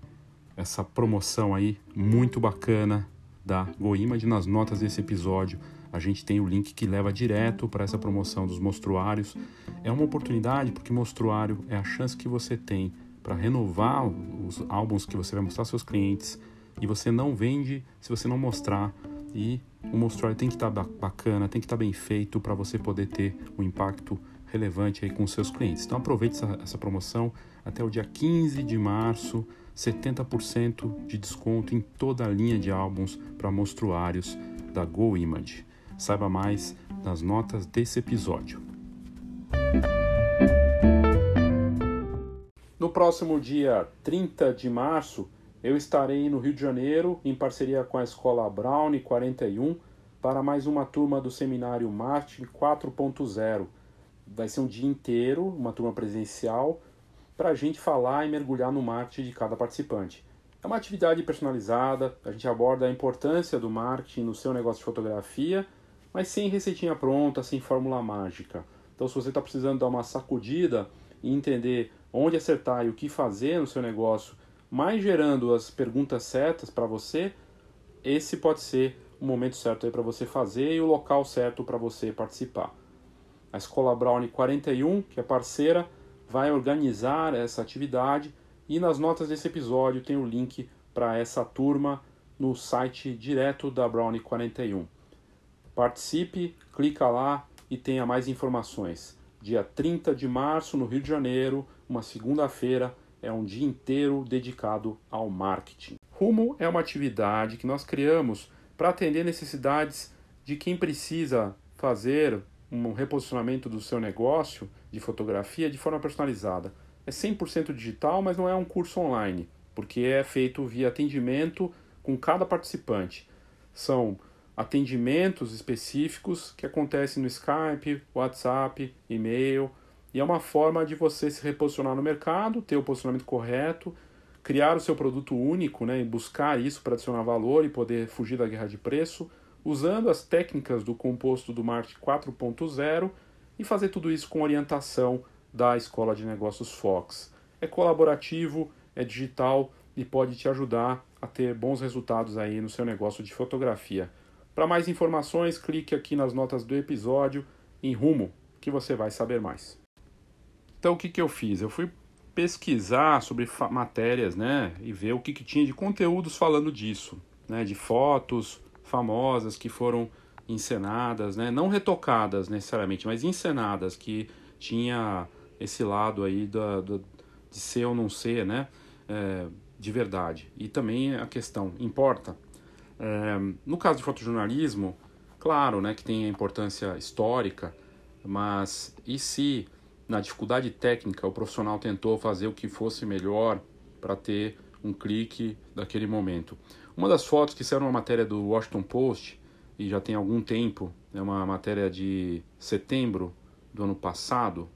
[0.54, 3.08] essa promoção aí muito bacana
[3.44, 5.58] da GoImage nas notas desse episódio.
[5.92, 9.36] A gente tem o link que leva direto para essa promoção dos mostruários.
[9.84, 15.04] É uma oportunidade porque mostruário é a chance que você tem para renovar os álbuns
[15.04, 16.38] que você vai mostrar aos seus clientes
[16.80, 18.92] e você não vende se você não mostrar
[19.34, 19.60] e
[19.92, 22.78] o mostruário tem que estar tá bacana, tem que estar tá bem feito para você
[22.78, 25.84] poder ter um impacto relevante aí com seus clientes.
[25.84, 27.32] Então aproveite essa, essa promoção
[27.64, 33.18] até o dia 15 de março, 70% de desconto em toda a linha de álbuns
[33.38, 34.36] para mostruários
[34.72, 35.64] da Go Image.
[36.02, 38.60] Saiba mais nas notas desse episódio.
[42.76, 45.30] No próximo dia 30 de março,
[45.62, 49.76] eu estarei no Rio de Janeiro em parceria com a Escola Brown 41
[50.20, 53.68] para mais uma turma do seminário Marketing 4.0.
[54.26, 56.82] Vai ser um dia inteiro, uma turma presencial,
[57.36, 60.24] para a gente falar e mergulhar no marketing de cada participante.
[60.60, 64.84] É uma atividade personalizada, a gente aborda a importância do marketing no seu negócio de
[64.84, 65.64] fotografia,
[66.12, 68.64] mas sem receitinha pronta, sem fórmula mágica.
[68.94, 70.88] Então, se você está precisando dar uma sacudida
[71.22, 74.36] e entender onde acertar e o que fazer no seu negócio
[74.74, 77.34] mas gerando as perguntas certas para você,
[78.02, 82.10] esse pode ser o momento certo para você fazer e o local certo para você
[82.10, 82.74] participar.
[83.52, 85.86] A Escola Brown 41, que é parceira,
[86.26, 88.34] vai organizar essa atividade
[88.66, 92.00] e nas notas desse episódio tem o link para essa turma
[92.38, 94.86] no site direto da Brown 41.
[95.74, 99.18] Participe, clica lá e tenha mais informações.
[99.40, 104.98] Dia 30 de março, no Rio de Janeiro, uma segunda-feira, é um dia inteiro dedicado
[105.10, 105.96] ao marketing.
[106.10, 112.92] Rumo é uma atividade que nós criamos para atender necessidades de quem precisa fazer um
[112.92, 116.72] reposicionamento do seu negócio de fotografia de forma personalizada.
[117.06, 122.16] É 100% digital, mas não é um curso online, porque é feito via atendimento com
[122.16, 123.28] cada participante.
[123.72, 124.18] São
[124.56, 129.70] atendimentos específicos que acontecem no Skype, WhatsApp, e-mail,
[130.14, 133.94] e é uma forma de você se reposicionar no mercado, ter o posicionamento correto,
[134.42, 138.36] criar o seu produto único né, e buscar isso para adicionar valor e poder fugir
[138.36, 139.30] da guerra de preço,
[139.64, 143.10] usando as técnicas do composto do marketing 4.0
[143.58, 147.32] e fazer tudo isso com orientação da Escola de Negócios Fox.
[147.60, 152.84] É colaborativo, é digital e pode te ajudar a ter bons resultados aí no seu
[152.84, 154.10] negócio de fotografia.
[154.54, 157.44] Para mais informações, clique aqui nas notas do episódio
[157.82, 159.80] em Rumo, que você vai saber mais.
[160.78, 161.62] Então o que, que eu fiz?
[161.62, 161.90] Eu fui
[162.34, 167.64] pesquisar sobre matérias, né, e ver o que, que tinha de conteúdos falando disso, né,
[167.64, 170.10] de fotos famosas que foram
[170.48, 175.28] encenadas, né, não retocadas necessariamente, mas encenadas que tinha
[175.60, 176.98] esse lado aí da, da
[177.50, 178.68] de ser ou não ser, né,
[179.08, 179.46] é,
[179.78, 180.50] de verdade.
[180.56, 182.36] E também a questão importa.
[183.04, 183.36] É,
[183.66, 184.96] no caso de fotojornalismo,
[185.40, 187.74] claro, né, que tem a importância histórica,
[188.24, 189.66] mas e se
[190.08, 193.60] na dificuldade técnica, o profissional tentou fazer o que fosse melhor
[194.00, 196.56] para ter um clique daquele momento.
[196.96, 199.40] Uma das fotos que saiu numa matéria do Washington Post,
[199.76, 203.34] e já tem algum tempo, é uma matéria de setembro
[203.74, 204.68] do ano passado,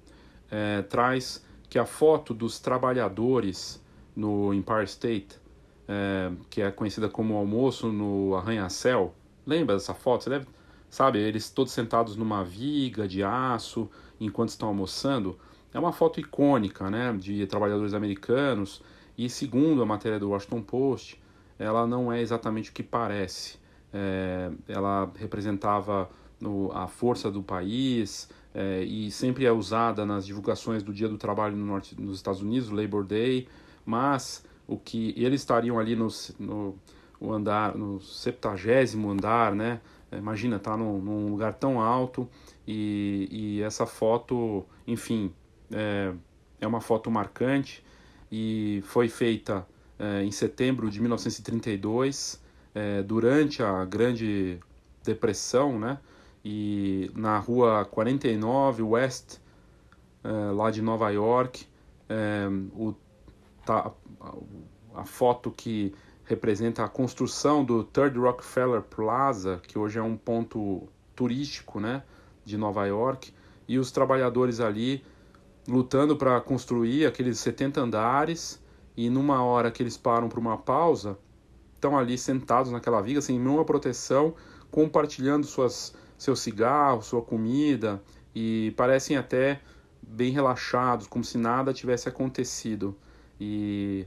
[0.51, 3.81] é, traz que a foto dos trabalhadores
[4.17, 5.39] no Empire State,
[5.89, 9.15] é, que é conhecida como almoço no arranha-céu,
[9.47, 10.25] lembra dessa foto?
[10.25, 10.47] Você deve,
[10.89, 13.89] sabe, eles todos sentados numa viga de aço,
[14.21, 15.39] enquanto estão almoçando,
[15.73, 18.83] é uma foto icônica né, de trabalhadores americanos
[19.17, 21.23] e, segundo a matéria do Washington Post,
[21.59, 23.59] ela não é exatamente o que parece.
[23.93, 26.09] É, ela representava
[26.41, 31.19] no, a força do país é, e sempre é usada nas divulgações do Dia do
[31.19, 33.49] Trabalho no norte, nos Estados Unidos, Labor Day,
[33.85, 36.79] mas o que eles estariam ali no, no
[37.19, 38.57] o andar, no 70
[39.11, 39.81] andar, né?
[40.13, 42.29] Imagina, tá num, num, lugar tão alto
[42.67, 45.33] e, e essa foto, enfim,
[45.71, 46.13] é,
[46.61, 47.85] é uma foto marcante
[48.31, 49.67] e foi feita
[49.99, 52.43] é, em setembro de 1932,
[52.75, 54.61] é, durante a Grande
[55.03, 55.99] Depressão, né?
[56.45, 59.39] E na rua 49 West,
[60.23, 61.67] é, lá de Nova York,
[62.09, 62.95] é, o,
[63.67, 63.91] tá,
[64.95, 70.89] a foto que representa a construção do Third Rockefeller Plaza, que hoje é um ponto
[71.15, 72.03] turístico, né,
[72.45, 73.33] de Nova York,
[73.69, 75.05] e os trabalhadores ali
[75.69, 78.63] lutando para construir aqueles 70 andares
[78.97, 81.19] e numa hora que eles param para uma pausa,
[81.75, 84.35] estão ali sentados naquela viga sem nenhuma proteção,
[84.71, 88.03] compartilhando suas, seus cigarros, sua comida
[88.35, 89.61] e parecem até
[90.01, 92.97] bem relaxados, como se nada tivesse acontecido.
[93.41, 94.07] E,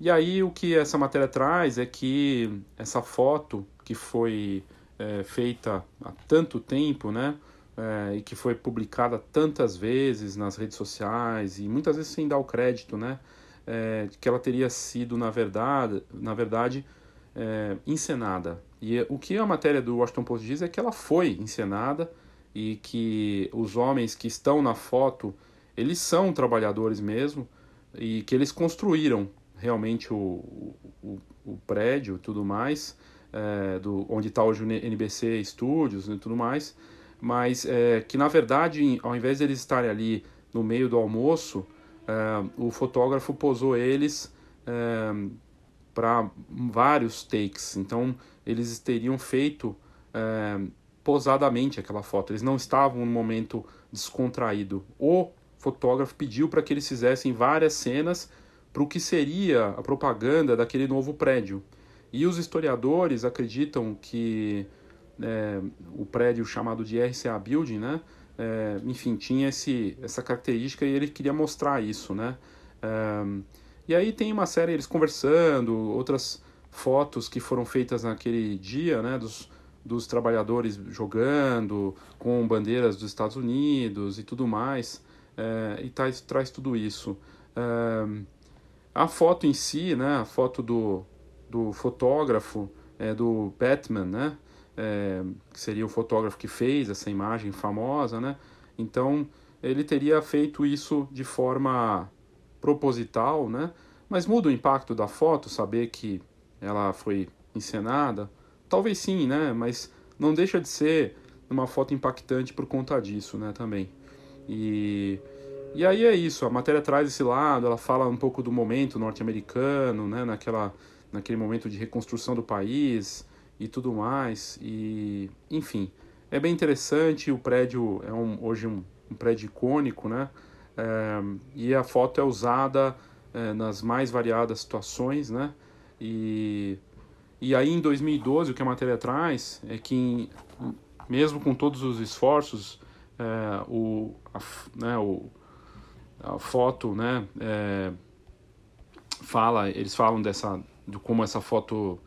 [0.00, 4.62] e aí o que essa matéria traz é que essa foto que foi
[4.98, 7.34] é, feita há tanto tempo, né?
[7.76, 12.36] É, e que foi publicada tantas vezes nas redes sociais e muitas vezes sem dar
[12.36, 13.18] o crédito, né?
[13.66, 16.84] é, que ela teria sido, na verdade, na verdade
[17.34, 18.62] é, encenada.
[18.80, 22.10] E o que a matéria do Washington Post diz é que ela foi encenada
[22.54, 25.34] e que os homens que estão na foto,
[25.76, 27.48] eles são trabalhadores mesmo
[27.94, 32.96] e que eles construíram realmente o, o, o prédio tudo mais,
[33.32, 36.76] é, do, onde está hoje o NBC Studios e tudo mais,
[37.20, 41.66] mas é, que na verdade, ao invés de eles estarem ali no meio do almoço,
[42.06, 44.34] é, o fotógrafo posou eles
[44.66, 45.28] é,
[45.94, 47.76] para vários takes.
[47.76, 49.76] Então eles teriam feito
[50.12, 50.60] é,
[51.02, 52.32] posadamente aquela foto.
[52.32, 54.84] Eles não estavam no momento descontraído.
[54.98, 55.30] O
[55.62, 58.28] fotógrafo pediu para que eles fizessem várias cenas
[58.72, 61.62] para o que seria a propaganda daquele novo prédio.
[62.12, 64.66] E os historiadores acreditam que
[65.22, 65.60] é,
[65.94, 68.00] o prédio chamado de RCA Building, né,
[68.36, 72.36] é, enfim, tinha esse, essa característica e ele queria mostrar isso, né?
[72.82, 73.42] É,
[73.86, 79.16] e aí tem uma série eles conversando, outras fotos que foram feitas naquele dia, né?
[79.16, 79.48] Dos,
[79.84, 85.02] dos trabalhadores jogando com bandeiras dos Estados Unidos e tudo mais,
[85.82, 87.16] e traz, traz tudo isso.
[87.56, 88.22] É,
[88.94, 90.18] a foto em si, né?
[90.18, 91.04] A foto do,
[91.48, 94.36] do fotógrafo, é, do Batman, né?
[94.76, 98.36] é, que seria o fotógrafo que fez essa imagem famosa, né?
[98.78, 99.26] Então
[99.62, 102.10] ele teria feito isso de forma
[102.60, 103.72] proposital, né?
[104.08, 106.20] Mas muda o impacto da foto saber que
[106.60, 108.30] ela foi encenada?
[108.68, 109.52] Talvez sim, né?
[109.52, 111.16] Mas não deixa de ser
[111.48, 113.52] uma foto impactante por conta disso, né?
[113.52, 113.90] Também.
[114.48, 115.18] E
[115.74, 116.44] e aí é isso.
[116.44, 117.66] A matéria traz esse lado.
[117.66, 120.24] Ela fala um pouco do momento norte-americano, né?
[120.24, 120.72] Naquela
[121.12, 123.26] naquele momento de reconstrução do país
[123.60, 124.58] e tudo mais.
[124.62, 125.90] E, enfim,
[126.30, 127.30] é bem interessante.
[127.30, 130.30] O prédio é um, hoje um, um prédio icônico, né?
[130.76, 131.22] É,
[131.54, 132.96] e a foto é usada
[133.34, 135.52] é, nas mais variadas situações, né?
[136.00, 136.78] E,
[137.40, 140.30] e aí em 2012 o que a matéria traz é que
[141.08, 142.80] mesmo com todos os esforços,
[143.22, 144.38] é, o, a,
[144.74, 145.30] né, o,
[146.20, 147.24] a foto, né?
[147.40, 147.92] É,
[149.22, 151.98] fala, eles falam dessa, de como essa foto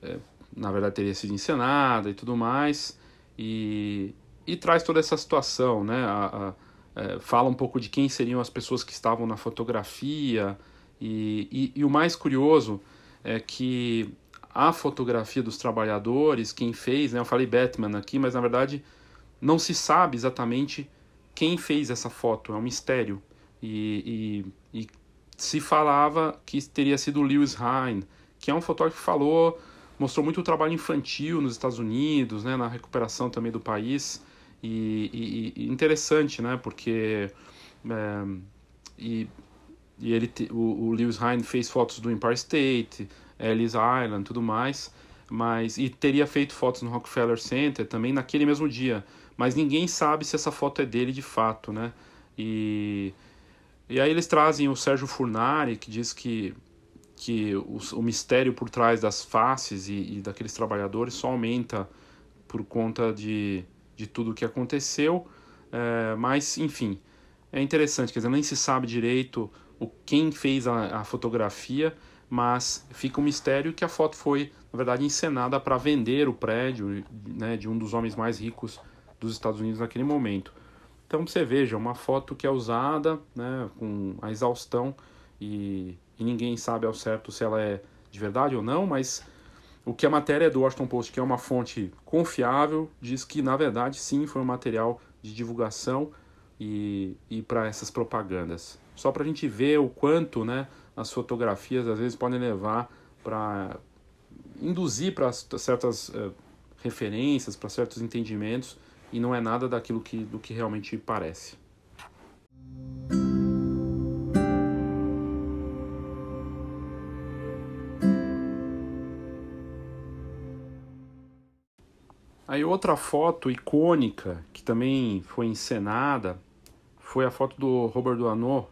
[0.00, 0.18] é,
[0.56, 2.98] na verdade teria sido encenada e tudo mais,
[3.38, 4.14] e,
[4.46, 6.04] e traz toda essa situação, né?
[6.04, 6.54] A,
[6.96, 10.58] a, é, fala um pouco de quem seriam as pessoas que estavam na fotografia,
[11.00, 12.80] e, e, e, o mais curioso
[13.24, 14.12] é que
[14.52, 17.20] a fotografia dos trabalhadores, quem fez, né?
[17.20, 18.84] Eu falei Batman aqui, mas na verdade
[19.40, 20.88] não se sabe exatamente
[21.34, 23.22] quem fez essa foto, é um mistério.
[23.62, 24.86] E, e, e
[25.36, 28.04] se falava que teria sido Lewis Hine,
[28.38, 29.58] que é um fotógrafo que falou
[30.00, 34.24] mostrou muito o trabalho infantil nos Estados Unidos, né, na recuperação também do país.
[34.62, 37.30] E, e, interessante, né, porque
[37.88, 38.24] é,
[38.98, 39.28] e,
[39.98, 44.92] e ele, o, o Lewis Hine fez fotos do Empire State, Ellis Island, tudo mais,
[45.30, 49.04] mas e teria feito fotos no Rockefeller Center também naquele mesmo dia,
[49.40, 51.94] mas ninguém sabe se essa foto é dele de fato, né?
[52.36, 53.14] E
[53.88, 56.54] e aí eles trazem o Sérgio Furnari, que diz que
[57.16, 61.88] que o, o mistério por trás das faces e, e, daqueles trabalhadores só aumenta
[62.46, 63.64] por conta de,
[63.96, 65.26] de tudo o que aconteceu.
[65.72, 66.98] É, mas, enfim,
[67.50, 71.94] é interessante, quer dizer, nem se sabe direito o quem fez a, a fotografia,
[72.28, 77.04] mas fica um mistério que a foto foi, na verdade, encenada para vender o prédio
[77.26, 78.80] né, de um dos homens mais ricos
[79.20, 80.52] dos Estados Unidos naquele momento.
[81.06, 84.94] Então você veja, uma foto que é usada né, com a exaustão
[85.40, 89.24] e, e ninguém sabe ao certo se ela é de verdade ou não, mas
[89.84, 93.56] o que a matéria do Washington Post, que é uma fonte confiável, diz que na
[93.56, 96.10] verdade sim foi um material de divulgação
[96.60, 98.78] e, e para essas propagandas.
[98.94, 102.88] Só para a gente ver o quanto né, as fotografias às vezes podem levar
[103.24, 103.76] para
[104.62, 106.32] induzir para certas uh,
[106.82, 108.78] referências, para certos entendimentos
[109.12, 111.58] e não é nada daquilo que, do que realmente parece.
[122.50, 126.36] Aí outra foto icônica que também foi encenada
[126.98, 128.68] foi a foto do Robert Doisneau,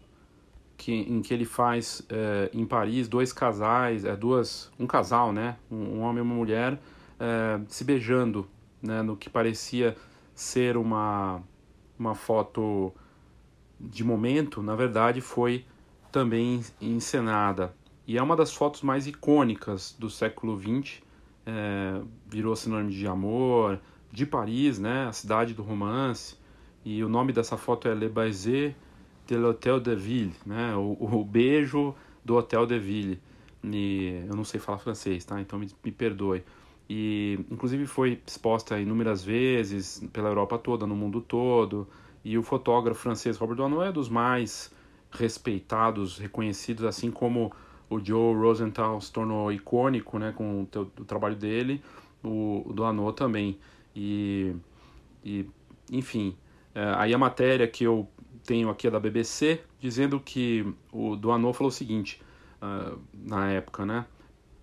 [0.77, 5.57] que, em que ele faz é, em Paris dois casais, é, duas, um casal, né,
[5.71, 6.79] um, um homem e uma mulher
[7.21, 8.49] é, se beijando,
[8.83, 9.97] né, no que parecia
[10.39, 11.43] ser uma,
[11.99, 12.93] uma foto
[13.81, 15.65] de momento, na verdade foi
[16.13, 17.75] também encenada.
[18.07, 21.03] E é uma das fotos mais icônicas do século XX,
[21.45, 23.81] é, virou sinônimo de amor,
[24.13, 26.37] de Paris, né, a cidade do romance,
[26.85, 28.77] e o nome dessa foto é Le Baiser
[29.27, 33.21] de l'Hôtel de Ville, né, o, o, beijo do Hotel de Ville.
[33.65, 35.41] E eu não sei falar francês, tá?
[35.41, 36.45] Então me, me perdoe.
[36.89, 41.87] E inclusive foi exposta inúmeras vezes pela Europa toda, no mundo todo.
[42.25, 44.73] E o fotógrafo francês Robert Doisneau é dos mais
[45.11, 47.53] respeitados, reconhecidos, assim como
[47.89, 51.83] o Joe Rosenthal se tornou icônico né, com o, teu, o trabalho dele,
[52.23, 53.59] o, o Doano também.
[53.95, 54.55] E,
[55.25, 55.49] e
[55.91, 56.37] enfim,
[56.75, 58.09] é, aí a matéria que eu
[58.45, 62.21] tenho aqui é da BBC, dizendo que o Doano falou o seguinte,
[62.63, 64.07] uh, na época, né?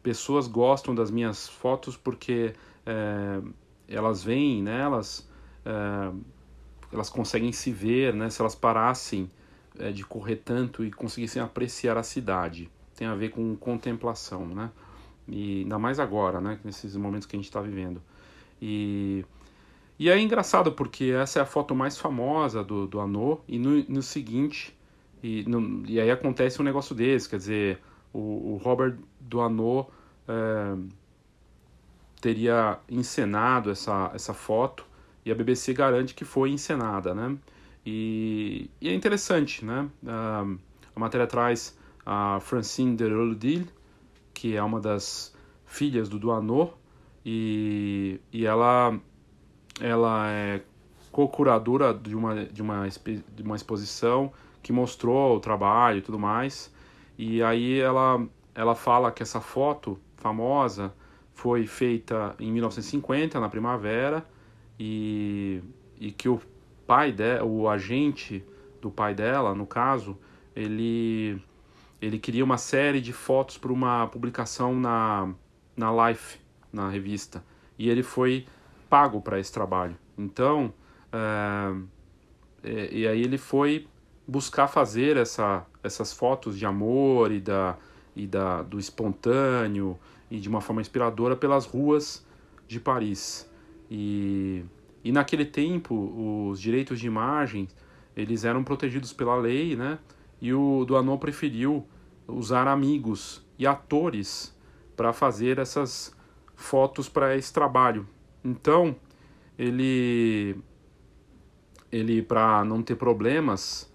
[0.05, 2.53] Pessoas gostam das minhas fotos porque
[2.85, 3.41] é,
[3.87, 5.27] elas veem nelas,
[5.65, 6.11] é,
[6.93, 8.29] elas conseguem se ver, né?
[8.29, 9.31] Se elas parassem
[9.79, 14.71] é, de correr tanto e conseguissem apreciar a cidade tem a ver com contemplação, né?
[15.27, 16.59] E ainda mais agora, né?
[16.63, 18.01] Nesses momentos que a gente está vivendo.
[18.61, 19.25] E,
[19.99, 23.83] e é engraçado porque essa é a foto mais famosa do, do Anô e no,
[23.83, 24.75] no seguinte,
[25.21, 27.81] e, no, e aí acontece um negócio desse, quer dizer,
[28.15, 28.97] o, o Robert
[29.34, 29.88] Anô
[30.28, 30.75] é,
[32.21, 34.86] teria encenado essa, essa foto
[35.25, 37.38] e a BBC garante que foi encenada, né?
[37.86, 39.88] E, e é interessante, né?
[40.01, 40.58] Uh,
[40.95, 43.67] a matéria traz a Francine de Roludil,
[44.34, 46.73] que é uma das filhas do Duanot,
[47.25, 48.97] e, e ela,
[49.82, 50.62] ela é
[51.12, 54.32] co-curadora de uma, de, uma, de uma exposição
[54.63, 56.73] que mostrou o trabalho e tudo mais.
[57.17, 60.93] E aí ela, ela fala que essa foto famosa
[61.34, 64.25] foi feita em 1950, na primavera,
[64.80, 65.62] e,
[65.99, 66.41] e que o
[66.88, 68.43] pai dela, o agente
[68.82, 70.17] do pai dela, no caso,
[70.56, 71.41] ele
[72.01, 75.34] ele queria uma série de fotos para uma publicação na,
[75.75, 76.38] na Life,
[76.71, 77.43] na revista.
[77.80, 78.45] E ele foi
[78.89, 79.97] pago para esse trabalho.
[80.17, 80.73] Então,
[82.63, 83.88] é, e, aí ele foi
[84.27, 87.77] buscar fazer essa, essas fotos de amor e, da,
[88.15, 89.97] e da, do espontâneo
[90.29, 92.25] e de uma forma inspiradora pelas ruas
[92.67, 93.49] de Paris.
[93.89, 94.63] E,
[95.03, 97.67] e naquele tempo, os direitos de imagem
[98.15, 99.99] eles eram protegidos pela lei, né?
[100.41, 101.85] E o Duanon preferiu
[102.27, 104.55] usar amigos e atores
[104.95, 106.15] para fazer essas
[106.55, 108.07] fotos para esse trabalho.
[108.43, 108.95] Então,
[109.57, 110.57] ele
[111.91, 113.91] ele para não ter problemas,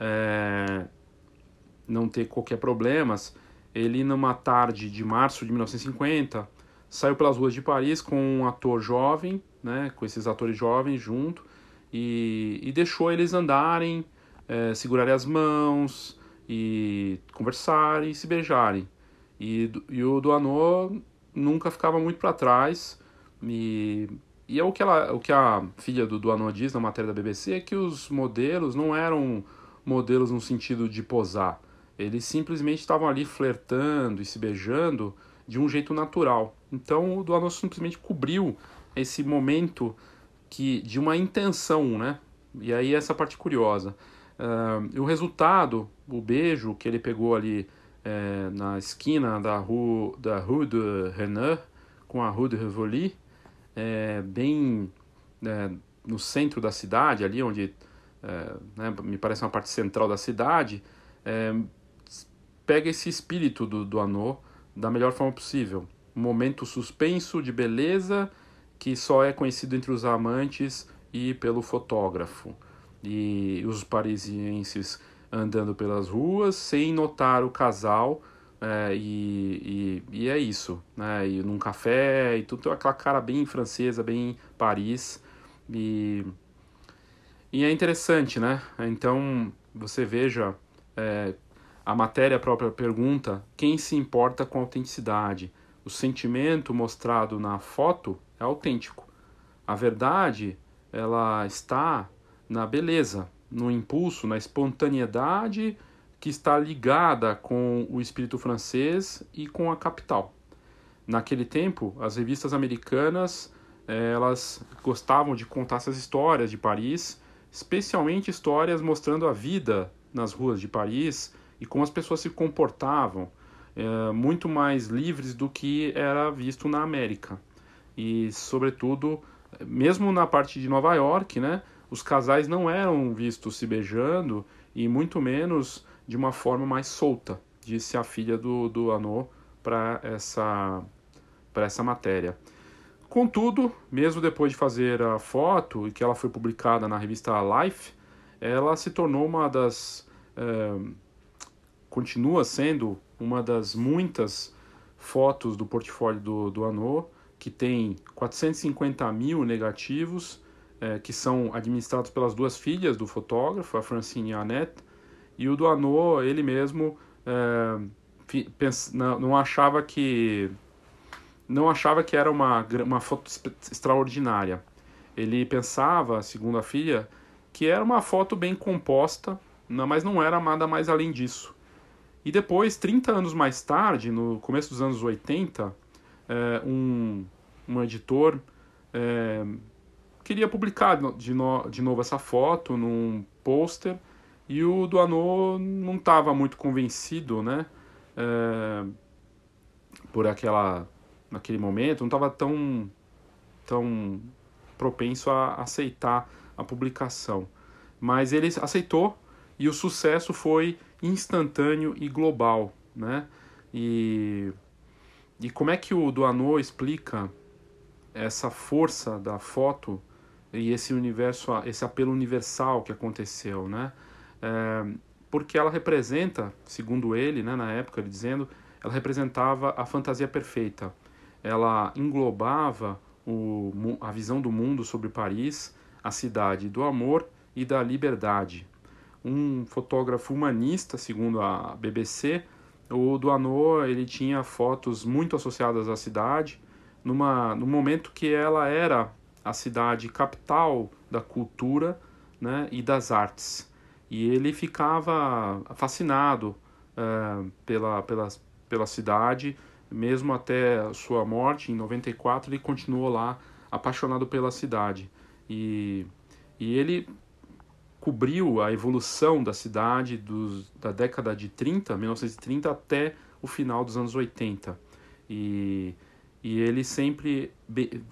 [0.00, 0.86] é,
[1.86, 3.34] não ter qualquer problemas,
[3.74, 6.48] ele numa tarde de março de 1950
[6.88, 11.44] saiu pelas ruas de Paris com um ator jovem, né, com esses atores jovens junto
[11.92, 14.04] e, e deixou eles andarem,
[14.48, 18.88] é, segurarem as mãos, e conversarem e se beijarem.
[19.38, 21.00] E, e o Duanô
[21.34, 22.98] nunca ficava muito para trás.
[23.42, 24.08] E,
[24.48, 27.14] e é o que, ela, o que a filha do Duanô diz na matéria da
[27.14, 29.44] BBC, é que os modelos não eram
[29.88, 31.60] modelos no sentido de posar.
[31.98, 35.14] Eles simplesmente estavam ali flertando e se beijando
[35.46, 36.54] de um jeito natural.
[36.70, 38.56] Então o Duanô simplesmente cobriu
[38.94, 39.96] esse momento
[40.50, 42.20] que de uma intenção, né?
[42.60, 43.96] E aí essa parte curiosa.
[44.38, 47.66] Uh, o resultado, o beijo que ele pegou ali
[48.04, 51.60] é, na esquina da rue, da rue de Renard
[52.06, 53.14] com a rue de Rivoli,
[53.74, 54.90] é, bem
[55.44, 55.70] é,
[56.06, 57.74] no centro da cidade, ali onde
[58.22, 60.82] é, né, me parece uma parte central da cidade,
[61.24, 61.54] é,
[62.66, 64.38] pega esse espírito do, do Anô
[64.74, 65.86] da melhor forma possível.
[66.14, 68.30] Um momento suspenso de beleza
[68.78, 72.54] que só é conhecido entre os amantes e pelo fotógrafo.
[73.02, 75.00] E os parisienses
[75.30, 78.22] andando pelas ruas sem notar o casal.
[78.60, 81.28] É, e, e, e, é isso, né?
[81.28, 85.22] E num café e tudo, aquela cara bem francesa, bem Paris.
[85.70, 86.24] E,
[87.52, 88.60] e é interessante, né?
[88.78, 90.54] Então você veja
[90.96, 91.34] é,
[91.84, 95.52] a matéria própria pergunta quem se importa com autenticidade.
[95.84, 99.08] O sentimento mostrado na foto é autêntico.
[99.66, 100.58] A verdade
[100.92, 102.08] ela está
[102.48, 105.78] na beleza, no impulso, na espontaneidade
[106.20, 110.34] que está ligada com o espírito francês e com a capital.
[111.06, 113.50] Naquele tempo, as revistas americanas
[113.86, 117.18] eh, elas gostavam de contar essas histórias de Paris,
[117.50, 123.30] especialmente histórias mostrando a vida nas ruas de Paris e como as pessoas se comportavam,
[123.74, 127.40] é, muito mais livres do que era visto na América.
[127.96, 129.20] E, sobretudo,
[129.60, 134.44] mesmo na parte de Nova York, né, os casais não eram vistos se beijando
[134.74, 139.28] e muito menos de uma forma mais solta, disse a filha do, do Anô
[139.62, 140.82] para essa,
[141.54, 142.36] essa matéria.
[143.08, 147.92] Contudo, mesmo depois de fazer a foto e que ela foi publicada na revista Life,
[148.40, 150.06] ela se tornou uma das.
[150.36, 150.78] É,
[151.88, 154.54] continua sendo uma das muitas
[154.96, 157.06] fotos do portfólio do, do Anô,
[157.38, 160.40] que tem 450 mil negativos
[160.80, 164.84] é, que são administrados pelas duas filhas do fotógrafo, a Francine e a Annette,
[165.36, 166.98] e o do Anô, ele mesmo
[168.92, 170.50] não, não, achava que
[171.48, 173.30] não achava que era uma, uma foto
[173.70, 174.62] extraordinária.
[175.16, 177.08] Ele pensava, segundo a filha,
[177.52, 181.54] que era uma foto bem composta, mas não era nada mais além disso.
[182.24, 185.74] E depois, 30 anos mais tarde, no começo dos anos 80,
[186.28, 187.24] é, um,
[187.66, 188.38] um editor
[188.92, 189.44] é,
[190.24, 193.98] queria publicar de, no, de novo essa foto num pôster
[194.48, 197.66] e o Duanô não estava muito convencido, né?
[198.16, 198.84] É,
[200.12, 200.86] por aquela
[201.30, 202.90] naquele momento, não estava tão
[203.66, 204.20] tão
[204.78, 207.46] propenso a aceitar a publicação.
[208.00, 209.18] Mas ele aceitou
[209.58, 213.26] e o sucesso foi instantâneo e global, né?
[213.74, 214.52] E,
[215.40, 217.30] e como é que o Duanô explica
[218.14, 220.00] essa força da foto
[220.52, 223.92] e esse universo, esse apelo universal que aconteceu, né?
[224.40, 224.86] É,
[225.30, 228.48] porque ela representa, segundo ele, né, na época, ele dizendo,
[228.82, 230.92] ela representava a fantasia perfeita.
[231.42, 237.82] Ela englobava o, a visão do mundo sobre Paris, a cidade do amor e da
[237.82, 238.66] liberdade.
[239.24, 242.42] Um fotógrafo humanista, segundo a BBC,
[242.90, 246.60] o Duanot ele tinha fotos muito associadas à cidade,
[247.04, 249.12] numa, no momento que ela era
[249.44, 252.00] a cidade capital da cultura
[252.40, 253.70] né, e das artes.
[254.10, 256.56] E ele ficava fascinado
[256.96, 258.28] uh, pela, pela,
[258.68, 259.56] pela cidade,
[259.90, 263.38] mesmo até sua morte, em 94, ele continuou lá
[263.70, 265.10] apaixonado pela cidade.
[265.48, 266.06] E,
[266.58, 267.08] e ele
[268.00, 273.96] cobriu a evolução da cidade dos, da década de 30, 1930, até o final dos
[273.96, 274.78] anos 80.
[275.28, 275.94] E
[276.42, 277.52] e ele sempre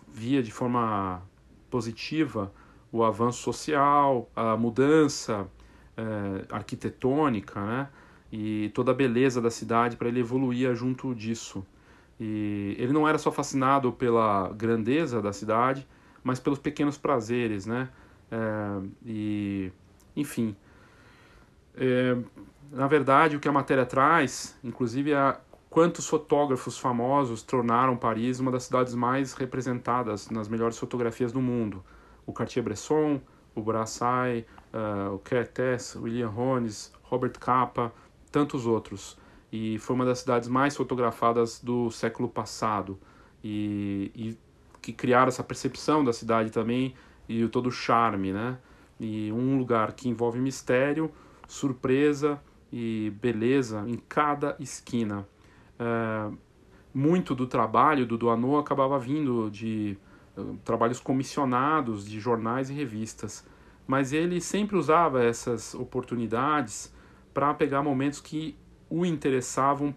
[0.08, 1.22] via de forma
[1.70, 2.52] positiva
[2.90, 5.48] o avanço social, a mudança
[5.96, 7.88] é, arquitetônica, né?
[8.32, 11.64] E toda a beleza da cidade para ele evoluir junto disso.
[12.18, 15.86] E ele não era só fascinado pela grandeza da cidade,
[16.24, 17.88] mas pelos pequenos prazeres, né?
[18.30, 19.72] É, e,
[20.16, 20.56] enfim,
[21.76, 22.16] é,
[22.72, 28.50] na verdade, o que a matéria traz, inclusive, é quantos fotógrafos famosos tornaram Paris uma
[28.50, 31.84] das cidades mais representadas nas melhores fotografias do mundo.
[32.24, 33.20] O Cartier-Bresson,
[33.54, 37.92] o Brassai, uh, o Kertész, William Rones, Robert Capa,
[38.36, 39.16] tantos outros.
[39.50, 42.98] E foi uma das cidades mais fotografadas do século passado.
[43.42, 44.38] E, e
[44.82, 46.94] que criaram essa percepção da cidade também
[47.26, 48.58] e todo o charme, né?
[49.00, 51.10] E um lugar que envolve mistério,
[51.48, 52.38] surpresa
[52.70, 55.26] e beleza em cada esquina.
[55.78, 56.30] É,
[56.92, 59.96] muito do trabalho do Duanô acabava vindo de
[60.36, 63.46] uh, trabalhos comissionados de jornais e revistas,
[63.86, 66.94] mas ele sempre usava essas oportunidades
[67.36, 68.56] para pegar momentos que
[68.88, 69.94] o interessavam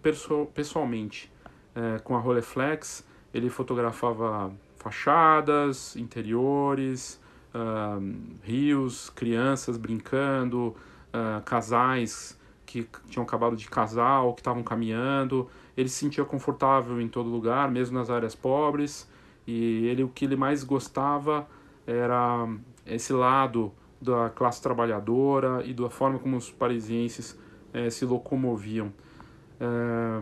[0.53, 1.31] pessoalmente.
[1.73, 7.17] É, com a Rolleiflex, ele fotografava fachadas, interiores,
[7.55, 8.03] uh,
[8.43, 10.75] rios, crianças brincando,
[11.13, 15.47] uh, casais que tinham acabado de casar ou que estavam caminhando.
[15.77, 19.09] Ele se sentia confortável em todo lugar, mesmo nas áreas pobres.
[19.47, 21.47] E ele o que ele mais gostava
[21.87, 22.49] era
[22.85, 23.71] esse lado
[24.01, 27.37] da classe trabalhadora e da forma como os parisienses
[27.73, 28.93] é, se locomoviam.
[29.59, 30.21] É,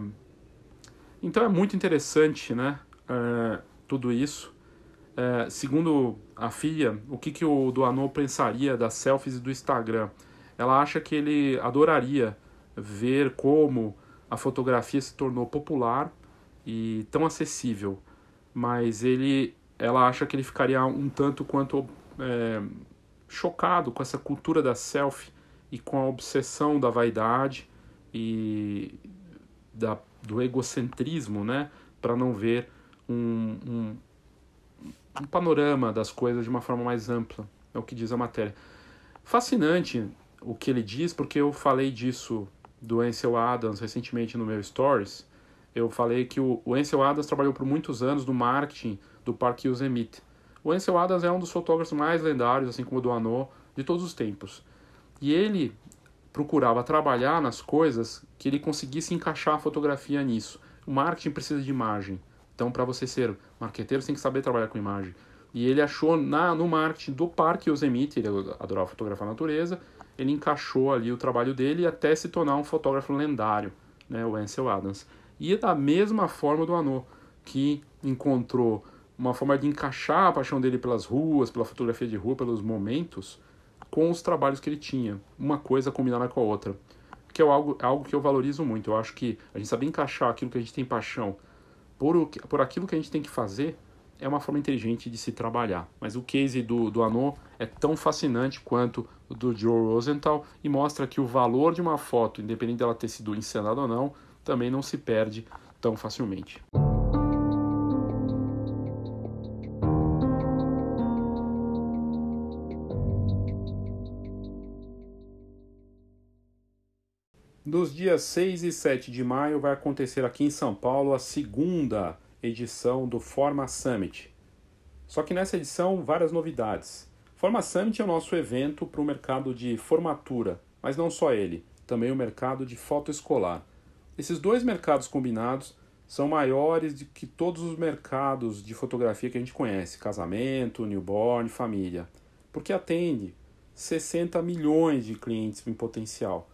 [1.21, 2.79] então é muito interessante, né?
[3.07, 4.55] É, tudo isso.
[5.49, 10.11] Segundo a filha, o que, que o Duanot pensaria das selfies e do Instagram?
[10.59, 12.37] Ela acha que ele adoraria
[12.75, 13.95] ver como
[14.29, 16.13] a fotografia se tornou popular
[16.65, 17.99] e tão acessível,
[18.53, 21.87] mas ele, ela acha que ele ficaria um tanto quanto
[22.19, 22.61] é,
[23.27, 25.31] chocado com essa cultura da selfie
[25.71, 27.69] e com a obsessão da vaidade
[28.13, 28.97] e
[29.73, 31.69] da, do egocentrismo, né,
[32.01, 32.69] para não ver
[33.07, 33.97] um, um,
[35.21, 38.55] um panorama das coisas de uma forma mais ampla, é o que diz a matéria.
[39.23, 40.07] Fascinante
[40.41, 42.47] o que ele diz, porque eu falei disso
[42.81, 45.27] do Ansel Adams recentemente no meu Stories.
[45.73, 49.67] Eu falei que o, o Ansel Adams trabalhou por muitos anos no marketing do Parque
[49.67, 50.21] Yosemite.
[50.67, 53.85] O Ansel Adams é um dos fotógrafos mais lendários, assim como o do Anô, de
[53.85, 54.61] todos os tempos.
[55.21, 55.73] E ele
[56.33, 60.59] procurava trabalhar nas coisas que ele conseguisse encaixar a fotografia nisso.
[60.85, 62.19] O marketing precisa de imagem.
[62.53, 65.15] Então, para você ser marqueteiro, você tem que saber trabalhar com imagem.
[65.53, 68.27] E ele achou na, no marketing do Parque Yosemite, ele
[68.59, 69.79] adorava fotografar a natureza,
[70.17, 73.71] ele encaixou ali o trabalho dele até se tornar um fotógrafo lendário,
[74.09, 75.07] né, o Ansel Adams.
[75.39, 77.05] E da mesma forma do Anô,
[77.45, 78.83] que encontrou
[79.17, 83.39] uma forma de encaixar a paixão dele pelas ruas, pela fotografia de rua, pelos momentos,
[83.89, 86.75] com os trabalhos que ele tinha, uma coisa combinada com a outra.
[87.33, 88.91] Que é algo, algo que eu valorizo muito.
[88.91, 91.35] Eu acho que a gente saber encaixar aquilo que a gente tem paixão
[91.97, 93.77] por, o, por aquilo que a gente tem que fazer
[94.19, 95.87] é uma forma inteligente de se trabalhar.
[95.99, 100.69] Mas o case do, do Anô é tão fascinante quanto o do Joe Rosenthal e
[100.69, 104.13] mostra que o valor de uma foto, independente dela ter sido encenada ou não,
[104.43, 105.45] também não se perde
[105.79, 106.61] tão facilmente.
[117.97, 123.07] Dias 6 e 7 de maio vai acontecer aqui em São Paulo a segunda edição
[123.07, 124.31] do Forma Summit.
[125.07, 127.09] Só que nessa edição, várias novidades.
[127.35, 131.65] Forma Summit é o nosso evento para o mercado de formatura, mas não só ele,
[131.87, 133.65] também o mercado de foto escolar.
[134.15, 135.75] Esses dois mercados combinados
[136.07, 141.49] são maiores do que todos os mercados de fotografia que a gente conhece, casamento, newborn,
[141.49, 142.07] família,
[142.53, 143.33] porque atende
[143.73, 146.47] 60 milhões de clientes em potencial,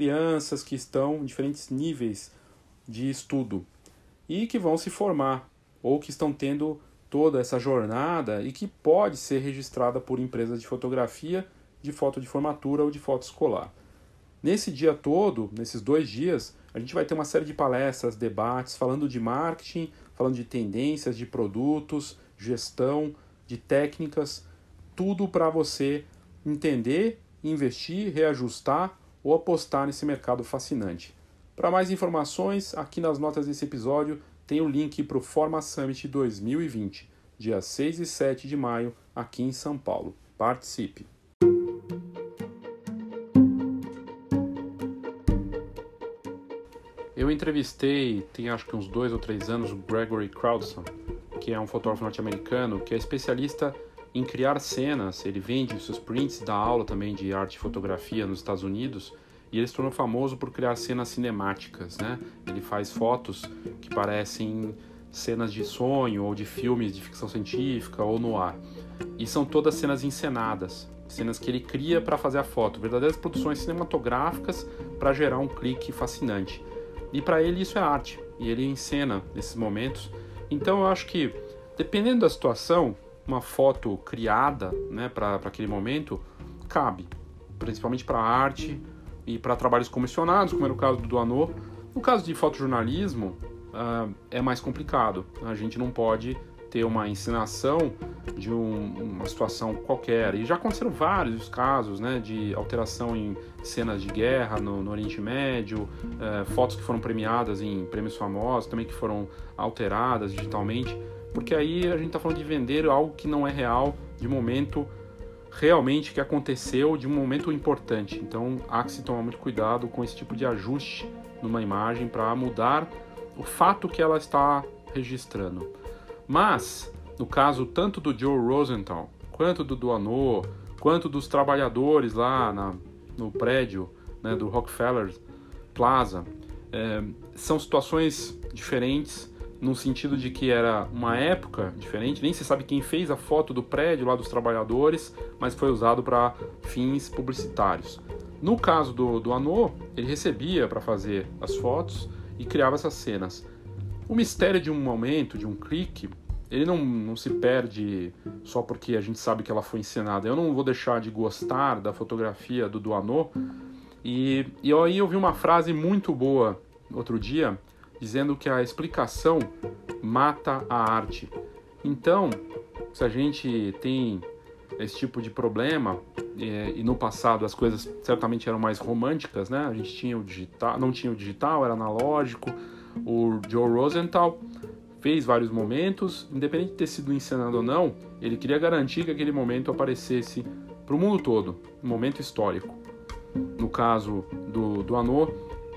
[0.00, 2.32] crianças que estão em diferentes níveis
[2.88, 3.66] de estudo,
[4.26, 5.46] e que vão se formar
[5.82, 6.80] ou que estão tendo
[7.10, 11.46] toda essa jornada e que pode ser registrada por empresas de fotografia,
[11.82, 13.70] de foto de formatura ou de foto escolar.
[14.42, 18.78] Nesse dia todo, nesses dois dias, a gente vai ter uma série de palestras, debates,
[18.78, 23.14] falando de marketing, falando de tendências, de produtos, gestão,
[23.46, 24.46] de técnicas,
[24.96, 26.06] tudo para você
[26.46, 31.14] entender, investir, reajustar ou apostar nesse mercado fascinante.
[31.56, 36.08] Para mais informações, aqui nas notas desse episódio tem o link para o Forma Summit
[36.08, 37.08] 2020,
[37.38, 40.14] dia 6 e 7 de maio, aqui em São Paulo.
[40.38, 41.06] Participe!
[47.14, 50.82] Eu entrevistei, tem acho que uns dois ou três anos, o Gregory Crowdson,
[51.38, 53.74] que é um fotógrafo norte-americano, que é especialista
[54.14, 55.24] em criar cenas.
[55.24, 59.12] Ele vende seus prints, dá aula também de arte e fotografia nos Estados Unidos
[59.52, 62.18] e ele se tornou famoso por criar cenas cinemáticas, né?
[62.46, 63.44] Ele faz fotos
[63.80, 64.74] que parecem
[65.10, 68.56] cenas de sonho ou de filmes de ficção científica ou no ar.
[69.18, 73.58] E são todas cenas encenadas, cenas que ele cria para fazer a foto, verdadeiras produções
[73.58, 74.64] cinematográficas
[74.98, 76.64] para gerar um clique fascinante.
[77.12, 80.10] E para ele isso é arte, e ele encena nesses momentos.
[80.48, 81.34] Então eu acho que
[81.76, 82.94] dependendo da situação,
[83.26, 86.20] uma foto criada, né, para aquele momento
[86.68, 87.08] cabe,
[87.58, 88.80] principalmente para arte
[89.26, 91.50] e para trabalhos comissionados, como era o caso do Duanô.
[91.94, 93.36] No caso de fotojornalismo,
[93.74, 95.26] uh, é mais complicado.
[95.44, 96.36] A gente não pode
[96.70, 97.92] ter uma ensinação
[98.36, 100.34] de um, uma situação qualquer.
[100.36, 105.20] E já aconteceram vários casos né, de alteração em cenas de guerra no, no Oriente
[105.20, 110.96] Médio, uh, fotos que foram premiadas em prêmios famosos, também que foram alteradas digitalmente,
[111.32, 114.86] porque aí a gente está falando de vender algo que não é real, de momento
[115.50, 118.18] realmente que aconteceu de um momento importante.
[118.18, 121.10] Então há que se tomar muito cuidado com esse tipo de ajuste
[121.42, 122.88] numa imagem para mudar
[123.36, 125.72] o fato que ela está registrando.
[126.26, 130.44] Mas, no caso tanto do Joe Rosenthal, quanto do Duanô,
[130.78, 132.74] quanto dos trabalhadores lá na,
[133.16, 133.90] no prédio
[134.22, 135.12] né, do Rockefeller
[135.74, 136.24] Plaza,
[136.72, 137.02] é,
[137.34, 139.29] são situações diferentes,
[139.60, 143.52] no sentido de que era uma época diferente, nem se sabe quem fez a foto
[143.52, 148.00] do prédio lá dos trabalhadores, mas foi usado para fins publicitários.
[148.40, 152.08] No caso do, do Anô, ele recebia para fazer as fotos
[152.38, 153.46] e criava essas cenas.
[154.08, 156.08] O mistério de um momento, de um clique,
[156.50, 160.26] ele não, não se perde só porque a gente sabe que ela foi encenada.
[160.26, 163.28] Eu não vou deixar de gostar da fotografia do Duanô.
[164.02, 166.60] E, e aí eu vi uma frase muito boa
[166.92, 167.58] outro dia,
[168.00, 169.38] dizendo que a explicação
[170.02, 171.28] mata a arte.
[171.84, 172.30] Então,
[172.92, 174.20] se a gente tem
[174.78, 175.98] esse tipo de problema,
[176.36, 179.66] e, e, no passado as coisas certamente eram mais românticas, né?
[179.66, 182.50] A gente tinha o digital, não tinha o digital, era analógico.
[183.04, 184.40] O Joe Rosenthal
[185.00, 189.32] fez vários momentos, independente de ter sido encenado ou não, ele queria garantir que aquele
[189.32, 190.44] momento aparecesse
[190.84, 192.74] para o mundo todo, um momento histórico.
[193.58, 195.28] No caso do, do Anô,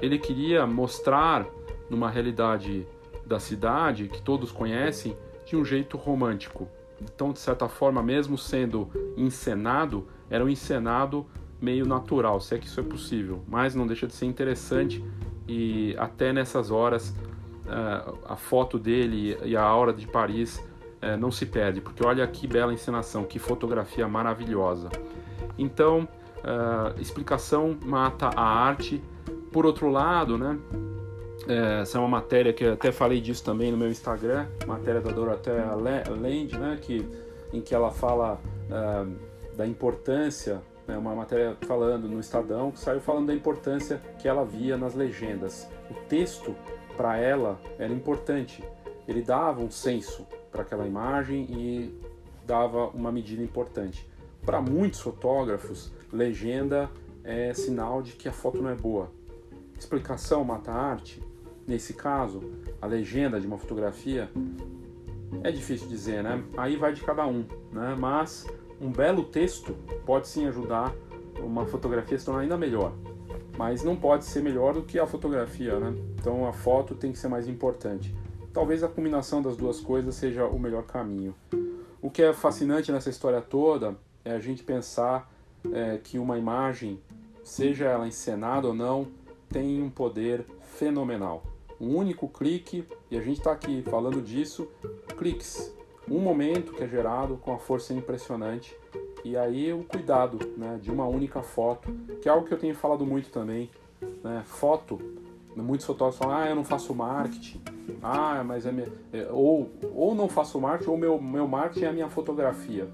[0.01, 1.47] ele queria mostrar
[1.93, 2.87] numa realidade
[3.25, 5.15] da cidade que todos conhecem
[5.45, 6.67] de um jeito romântico.
[7.01, 11.25] Então, de certa forma, mesmo sendo encenado, era um encenado
[11.61, 15.03] meio natural, se é que isso é possível, mas não deixa de ser interessante
[15.47, 17.09] e até nessas horas
[17.65, 22.25] uh, a foto dele e a aura de Paris uh, não se perde, porque olha
[22.27, 24.89] que bela encenação, que fotografia maravilhosa.
[25.57, 26.07] Então,
[26.39, 29.01] uh, explicação mata a arte.
[29.51, 30.57] Por outro lado, né,
[31.47, 35.01] é, essa é uma matéria que eu até falei disso também no meu Instagram, matéria
[35.01, 37.07] da Dorothea Land, né, que,
[37.51, 38.39] em que ela fala
[38.69, 44.27] uh, da importância, né, uma matéria falando no Estadão, que saiu falando da importância que
[44.27, 45.69] ela via nas legendas.
[45.89, 46.55] O texto,
[46.95, 48.63] para ela, era importante.
[49.07, 51.99] Ele dava um senso para aquela imagem e
[52.45, 54.07] dava uma medida importante.
[54.45, 56.89] Para muitos fotógrafos, legenda
[57.23, 59.11] é sinal de que a foto não é boa.
[59.77, 61.21] Explicação mata arte?
[61.65, 62.41] Nesse caso,
[62.81, 64.29] a legenda de uma fotografia
[65.43, 66.43] é difícil dizer, né?
[66.57, 67.95] Aí vai de cada um, né?
[67.97, 68.45] Mas
[68.81, 69.73] um belo texto
[70.05, 70.93] pode sim ajudar
[71.39, 72.91] uma fotografia a se tornar ainda melhor.
[73.57, 75.95] Mas não pode ser melhor do que a fotografia, né?
[76.19, 78.13] Então a foto tem que ser mais importante.
[78.51, 81.33] Talvez a combinação das duas coisas seja o melhor caminho.
[82.01, 83.95] O que é fascinante nessa história toda
[84.25, 85.31] é a gente pensar
[85.71, 86.99] é, que uma imagem,
[87.41, 89.07] seja ela encenada ou não,
[89.49, 91.52] tem um poder fenomenal
[91.83, 94.69] um único clique, e a gente está aqui falando disso,
[95.17, 95.75] cliques.
[96.09, 98.75] Um momento que é gerado com a força impressionante.
[99.23, 102.75] E aí o cuidado né, de uma única foto, que é algo que eu tenho
[102.75, 103.69] falado muito também.
[104.23, 104.43] Né?
[104.45, 104.99] Foto,
[105.55, 107.61] muitos fotógrafos falam, ah, eu não faço marketing.
[108.01, 108.87] Ah, mas é, minha...
[109.11, 112.87] É, ou, ou não faço marketing, ou meu, meu marketing é a minha fotografia.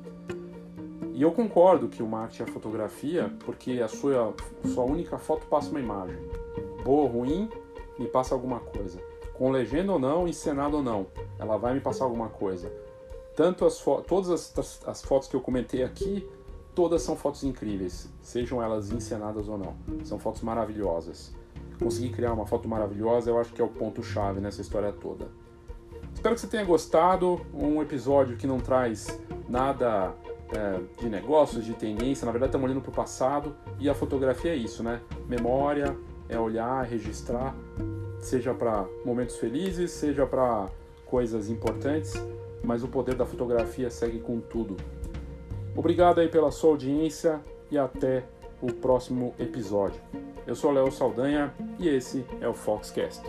[1.13, 4.33] E eu concordo que o marketing é a fotografia, porque a sua,
[4.63, 6.17] a sua única foto passa uma imagem.
[6.83, 7.49] Boa ou ruim,
[7.99, 8.99] me passa alguma coisa.
[9.33, 12.71] Com legenda ou não, encenado ou não, ela vai me passar alguma coisa.
[13.35, 13.77] Tanto as
[14.07, 16.27] todas as, as fotos que eu comentei aqui,
[16.73, 19.75] todas são fotos incríveis, sejam elas encenadas ou não.
[20.03, 21.33] São fotos maravilhosas.
[21.77, 25.27] Conseguir criar uma foto maravilhosa, eu acho que é o ponto chave nessa história toda.
[26.13, 27.39] Espero que você tenha gostado.
[27.53, 29.07] Um episódio que não traz
[29.47, 30.13] nada
[30.51, 32.25] é, de negócios, de tendência.
[32.25, 35.01] Na verdade, estamos olhando para o passado e a fotografia é isso, né?
[35.27, 35.95] Memória,
[36.29, 37.55] é olhar, registrar,
[38.19, 40.69] seja para momentos felizes, seja para
[41.05, 42.13] coisas importantes,
[42.63, 44.77] mas o poder da fotografia segue com tudo.
[45.75, 48.23] Obrigado aí pela sua audiência e até
[48.61, 49.99] o próximo episódio.
[50.45, 53.23] Eu sou Léo Saldanha e esse é o Foxcast.